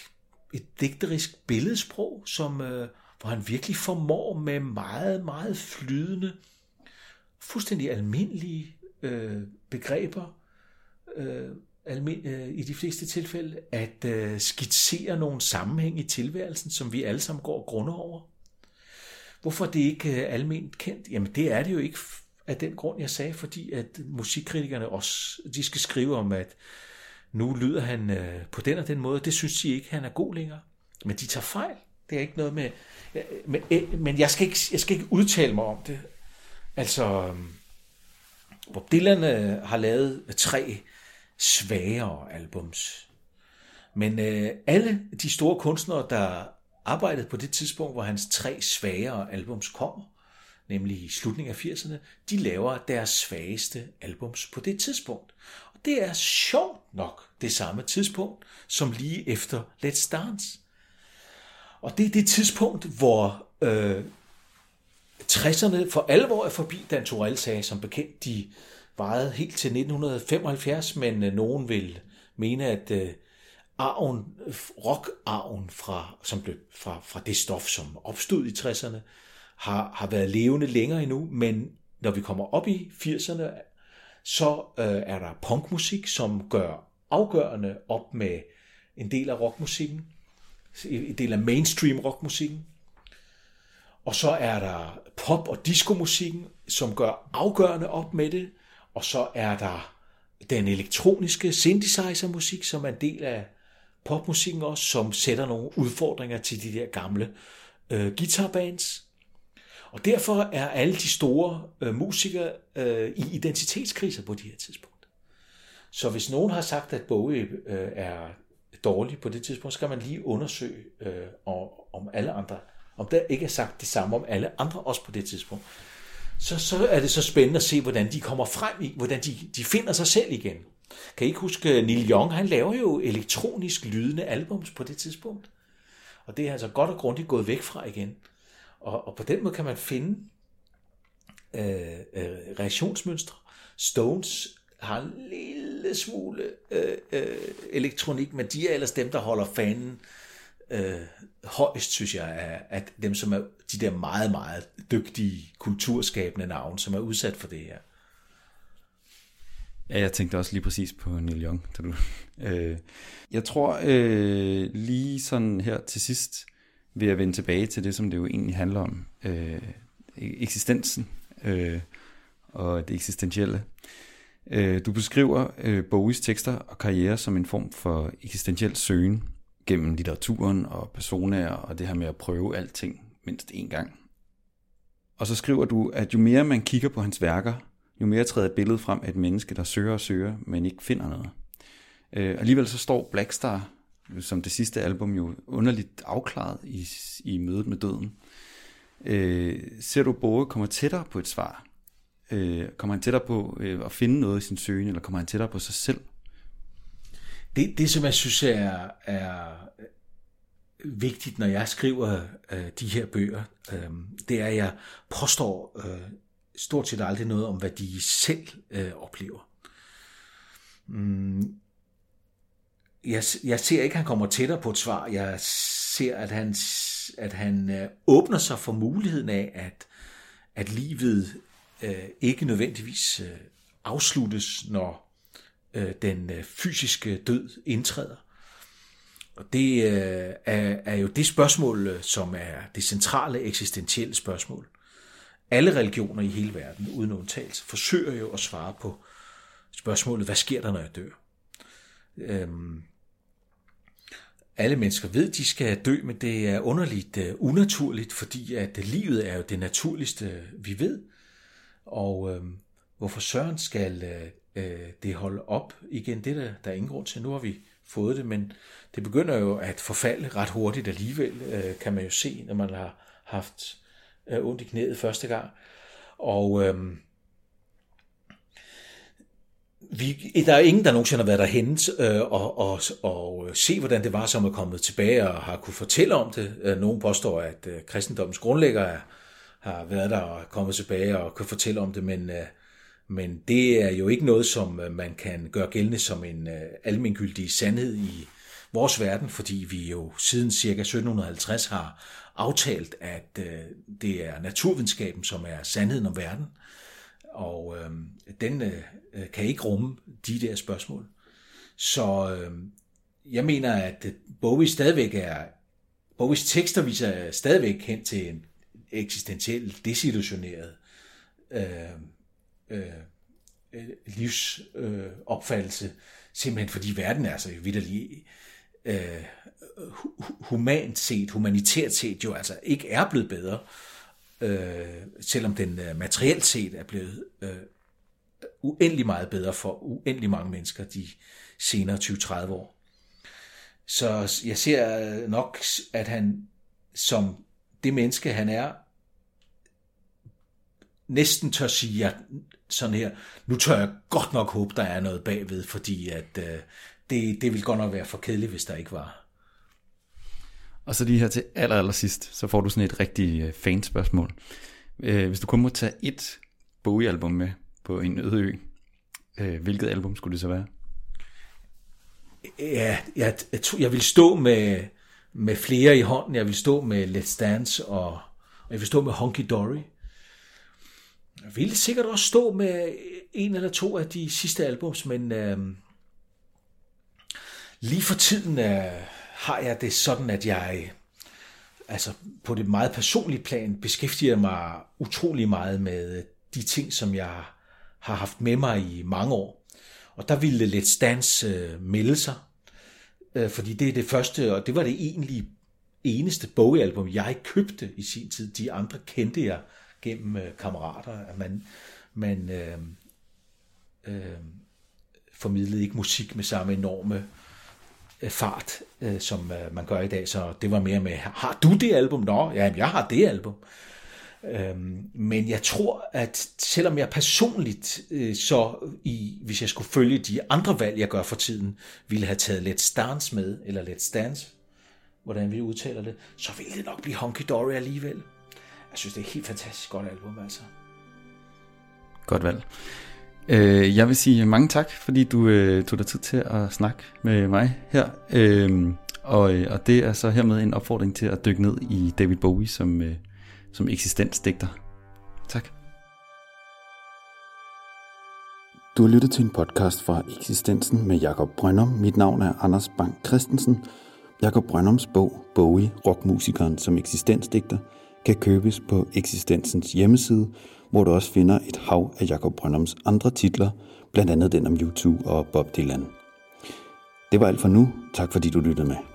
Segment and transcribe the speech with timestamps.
[0.52, 2.88] et digterisk billedsprog, som, øh,
[3.20, 6.32] hvor han virkelig formår med meget, meget flydende,
[7.40, 10.36] fuldstændig almindelige øh, begreber,
[11.16, 11.48] øh,
[11.84, 17.02] almen, øh, i de fleste tilfælde, at øh, skitsere nogle sammenhæng i tilværelsen, som vi
[17.02, 18.20] alle sammen går grund over.
[19.42, 21.08] Hvorfor det ikke øh, almindeligt kendt?
[21.10, 21.98] Jamen det er det jo ikke
[22.46, 26.56] af den grund, jeg sagde, fordi at musikkritikerne også, de skal skrive om, at
[27.32, 30.08] nu lyder han øh, på den og den måde, det synes de ikke, han er
[30.08, 30.60] god længere.
[31.04, 31.76] Men de tager fejl.
[32.10, 32.70] Det er ikke noget med...
[33.14, 36.00] Øh, men, øh, men jeg, skal ikke, jeg skal ikke udtale mig om det.
[36.76, 37.36] Altså, Øh,
[38.72, 40.80] Bob Dylan øh, har lavet tre
[41.38, 43.08] svagere albums.
[43.94, 46.44] Men øh, alle de store kunstnere, der
[46.84, 50.04] arbejdede på det tidspunkt, hvor hans tre svagere albums kommer,
[50.68, 51.94] nemlig i slutningen af 80'erne,
[52.30, 55.34] de laver deres svageste albums på det tidspunkt
[55.74, 60.58] Og det er sjovt nok det samme tidspunkt, som lige efter Let's Dance.
[61.80, 64.04] Og det er det tidspunkt, hvor øh,
[65.32, 66.86] 60'erne for alvor er forbi.
[66.90, 68.48] Dan Torell sagde som bekendt, de
[68.96, 72.00] vejede helt til 1975, men øh, nogen vil
[72.36, 73.08] mene, at øh,
[73.78, 74.24] arven,
[74.84, 78.96] rock-arven fra, som blev, fra, fra det stof, som opstod i 60'erne,
[79.56, 83.42] har, har været levende længere endnu, men når vi kommer op i 80'erne,
[84.24, 88.40] så øh, er der punkmusik, som gør afgørende op med
[88.96, 90.06] en del af rockmusikken,
[90.84, 92.66] en del af mainstream rockmusikken.
[94.04, 98.50] Og så er der pop- og diskomusikken, som gør afgørende op med det.
[98.94, 99.94] Og så er der
[100.50, 103.44] den elektroniske synthesizer-musik, som er en del af
[104.04, 107.32] popmusikken også, som sætter nogle udfordringer til de der gamle
[107.90, 109.06] øh, guitarbands.
[109.90, 115.08] Og derfor er alle de store øh, musikere øh, i identitetskriser på de her tidspunkt.
[115.90, 118.28] Så hvis nogen har sagt, at Bowie øh, er
[118.84, 121.26] dårlig på det tidspunkt, så skal man lige undersøge, øh,
[121.92, 122.58] om alle andre,
[122.96, 125.64] om der ikke er sagt det samme om alle andre også på det tidspunkt.
[126.38, 129.36] Så, så er det så spændende at se, hvordan de kommer frem i, hvordan de,
[129.56, 130.56] de finder sig selv igen.
[131.16, 134.96] Kan I ikke huske, øh, Neil Young, han laver jo elektronisk lydende albums på det
[134.96, 135.50] tidspunkt.
[136.26, 138.16] Og det er altså godt og grundigt gået væk fra igen.
[138.80, 140.18] Og, og på den måde kan man finde
[141.54, 142.28] øh, øh,
[142.58, 143.36] reaktionsmønstre.
[143.76, 147.36] Stones har en lille smule øh, øh,
[147.70, 150.21] elektronik, men de er ellers dem, der holder fanen øh,
[150.72, 151.00] Øh,
[151.44, 153.38] højst, synes jeg, er at dem, som er
[153.72, 157.78] de der meget, meget dygtige kulturskabende navne, som er udsat for det her.
[159.90, 161.66] Ja, jeg tænkte også lige præcis på Neil Young.
[161.78, 161.94] Da du,
[162.48, 162.78] øh,
[163.30, 166.46] jeg tror øh, lige sådan her til sidst
[166.94, 169.06] vil jeg vende tilbage til det, som det jo egentlig handler om.
[169.24, 171.08] Øh, e- eksistensen
[171.44, 171.80] øh,
[172.48, 173.64] og det eksistentielle.
[174.50, 179.31] Øh, du beskriver øh, Bowies tekster og karriere som en form for eksistentiel søgen
[179.66, 183.98] gennem litteraturen og personer og det her med at prøve alting mindst én gang.
[185.18, 187.54] Og så skriver du, at jo mere man kigger på hans værker,
[188.00, 190.82] jo mere træder et billede frem af et menneske, der søger og søger, men ikke
[190.82, 191.30] finder noget.
[192.12, 193.68] Øh, alligevel så står Blackstar
[194.20, 196.88] som det sidste album jo underligt afklaret i,
[197.24, 198.12] i mødet med døden.
[199.04, 201.64] Øh, ser du Borge kommer tættere på et svar?
[202.30, 205.26] Øh, kommer han tættere på øh, at finde noget i sin søgen, eller kommer han
[205.26, 206.00] tættere på sig selv?
[207.56, 209.54] Det, det som jeg synes er, er
[210.84, 212.20] vigtigt, når jeg skriver
[212.52, 213.42] øh, de her bøger,
[213.72, 213.90] øh,
[214.28, 214.74] det er, at jeg
[215.08, 216.00] påstår øh,
[216.56, 219.48] stort set aldrig noget om, hvad de selv øh, oplever.
[220.86, 221.54] Mm,
[223.04, 225.06] jeg, jeg ser ikke, at han kommer tættere på et svar.
[225.06, 226.54] Jeg ser, at han,
[227.18, 229.86] at han øh, åbner sig for muligheden af, at,
[230.54, 231.34] at livet
[231.82, 233.38] øh, ikke nødvendigvis øh,
[233.84, 235.11] afsluttes, når
[235.74, 238.16] øh, den øh, fysiske død indtræder.
[239.36, 244.68] Og det øh, er, er jo det spørgsmål, øh, som er det centrale eksistentielle spørgsmål.
[245.50, 249.04] Alle religioner i hele verden, uden undtagelse, forsøger jo at svare på
[249.70, 251.10] spørgsmålet, hvad sker der, når jeg dør?
[252.16, 252.82] Øhm,
[254.56, 258.78] alle mennesker ved, at de skal dø, men det er underligt uh, unaturligt, fordi at
[258.78, 261.02] livet er jo det naturligste, vi ved.
[261.86, 262.46] Og uh,
[262.98, 267.06] hvorfor søren skal øh, øh, det holde op igen, det der, der er ingen grund
[267.06, 267.22] til.
[267.22, 268.52] Nu har vi fået det, men
[268.94, 272.70] det begynder jo at forfalde ret hurtigt alligevel, øh, kan man jo se, når man
[272.70, 273.76] har haft
[274.30, 275.50] øh, ondt i knæet første gang.
[276.18, 276.74] Og øh,
[279.80, 283.78] vi, der er ingen, der nogensinde har været derhen øh, og, og, og øh, se,
[283.78, 286.56] hvordan det var, som er kommet tilbage og har kunne fortælle om det.
[286.62, 288.98] Øh, nogen påstår, at øh, kristendommens grundlægger er,
[289.60, 292.46] har været der og er kommet tilbage og kan fortælle om det, men, øh,
[293.12, 296.62] men det er jo ikke noget, som øh, man kan gøre gældende som en øh,
[296.84, 298.28] almengyldig sandhed i
[298.72, 300.68] vores verden, fordi vi jo siden ca.
[300.68, 302.04] 1750 har
[302.36, 303.60] aftalt, at øh,
[304.00, 306.46] det er naturvidenskaben, som er sandheden om verden,
[307.34, 307.90] og øh,
[308.40, 308.82] den øh,
[309.12, 309.96] øh kan ikke rumme
[310.26, 311.06] de der spørgsmål.
[311.76, 312.52] Så øh,
[313.32, 314.06] jeg mener, at
[314.40, 315.44] Bowie stadigvæk er,
[316.18, 318.44] Bowies tekster viser stadigvæk hen til en
[318.92, 320.74] eksistentiel, desillusioneret
[321.50, 321.62] øh,
[322.72, 322.92] Øh,
[323.72, 325.90] øh, livsopfattelse, øh,
[326.32, 328.24] simpelthen fordi verden er så vidderlig
[328.84, 329.24] øh,
[330.40, 333.58] humant set, humanitært set jo altså ikke er blevet bedre,
[334.40, 337.56] øh, selvom den øh, materielt set er blevet øh,
[338.62, 341.06] uendelig meget bedre for uendelig mange mennesker de
[341.58, 342.76] senere 20-30 år.
[343.86, 345.58] Så jeg ser øh, nok,
[345.92, 346.48] at han
[346.94, 347.44] som
[347.84, 348.72] det menneske, han er,
[351.08, 352.16] næsten tør sige, at
[352.74, 353.10] sådan her,
[353.46, 356.58] nu tør jeg godt nok håbe, der er noget bagved, fordi at øh,
[357.10, 359.26] det, det vil godt nok være for kedeligt, hvis der ikke var.
[360.84, 363.52] Og så lige her til aller, aller sidst, så får du sådan et rigtig øh,
[363.52, 364.30] fanspørgsmål.
[365.02, 366.38] Øh, hvis du kun må tage et
[366.82, 367.50] Bowie-album med
[367.84, 368.52] på en øde ø,
[369.38, 370.66] øh, hvilket album skulle det så være?
[372.58, 374.84] Ja, jeg, jeg, jeg vil stå med,
[375.32, 376.34] med flere i hånden.
[376.34, 378.12] Jeg vil stå med Let's Dance, og,
[378.64, 379.78] og jeg vil stå med Honky Dory.
[381.40, 382.94] Jeg vil sikkert også stå med
[383.32, 385.58] en eller to af de sidste albums, men øh,
[387.80, 388.58] lige for tiden...
[388.58, 389.02] Øh,
[389.42, 390.92] har jeg det sådan, at jeg
[391.88, 392.12] altså
[392.44, 396.24] på det meget personlige plan beskæftiger mig utrolig meget med
[396.54, 397.44] de ting, som jeg
[397.98, 399.66] har haft med mig i mange år.
[400.16, 402.34] Og der ville Let's Dance øh, melde sig,
[403.34, 405.44] øh, fordi det er det første, og det var det egentlig
[406.04, 408.52] eneste bogalbum, jeg købte i sin tid.
[408.52, 409.60] De andre kendte jeg
[410.02, 411.12] gennem øh, kammerater.
[411.12, 411.62] At man,
[412.14, 412.78] man øh,
[414.04, 414.36] øh,
[415.32, 417.24] formidlede ikke musik med samme enorme
[418.22, 420.28] Øh, fart, øh, som øh, man gør i dag.
[420.28, 422.20] Så det var mere med, har du det album?
[422.20, 423.54] Nå, ja, jeg har det album.
[424.44, 428.74] Øhm, men jeg tror, at selvom jeg personligt, øh, så
[429.04, 431.78] i, hvis jeg skulle følge de andre valg, jeg gør for tiden,
[432.08, 434.48] ville have taget Let's Dance med, eller Let's Dance,
[435.24, 438.22] hvordan vi udtaler det, så ville det nok blive Honky Dory alligevel.
[438.92, 440.60] Jeg synes, det er et helt fantastisk godt album, altså.
[442.26, 442.62] Godt valg.
[443.48, 447.02] Øh, jeg vil sige mange tak, fordi du øh, tog dig tid til at snakke
[447.22, 448.08] med mig her.
[448.32, 452.14] Øh, Og, øh, og det er så hermed en opfordring til at dykke ned i
[452.18, 453.14] David Bowie som, øh,
[453.72, 454.66] som eksistensdigter.
[455.48, 455.68] Tak.
[458.96, 461.88] Du har lyttet til en podcast fra Eksistensen med Jakob Brøndum.
[461.88, 463.84] Mit navn er Anders Bang Christensen.
[464.42, 467.78] Jakob Brøndums bog, Bowie, rockmusikeren som eksistensdigter,
[468.24, 470.48] kan købes på Eksistensens hjemmeside,
[470.90, 473.70] hvor du også finder et hav af Jakob Brøndums andre titler,
[474.12, 476.06] blandt andet den om YouTube og Bob Dylan.
[477.32, 477.88] Det var alt for nu.
[478.14, 479.11] Tak fordi du lyttede med.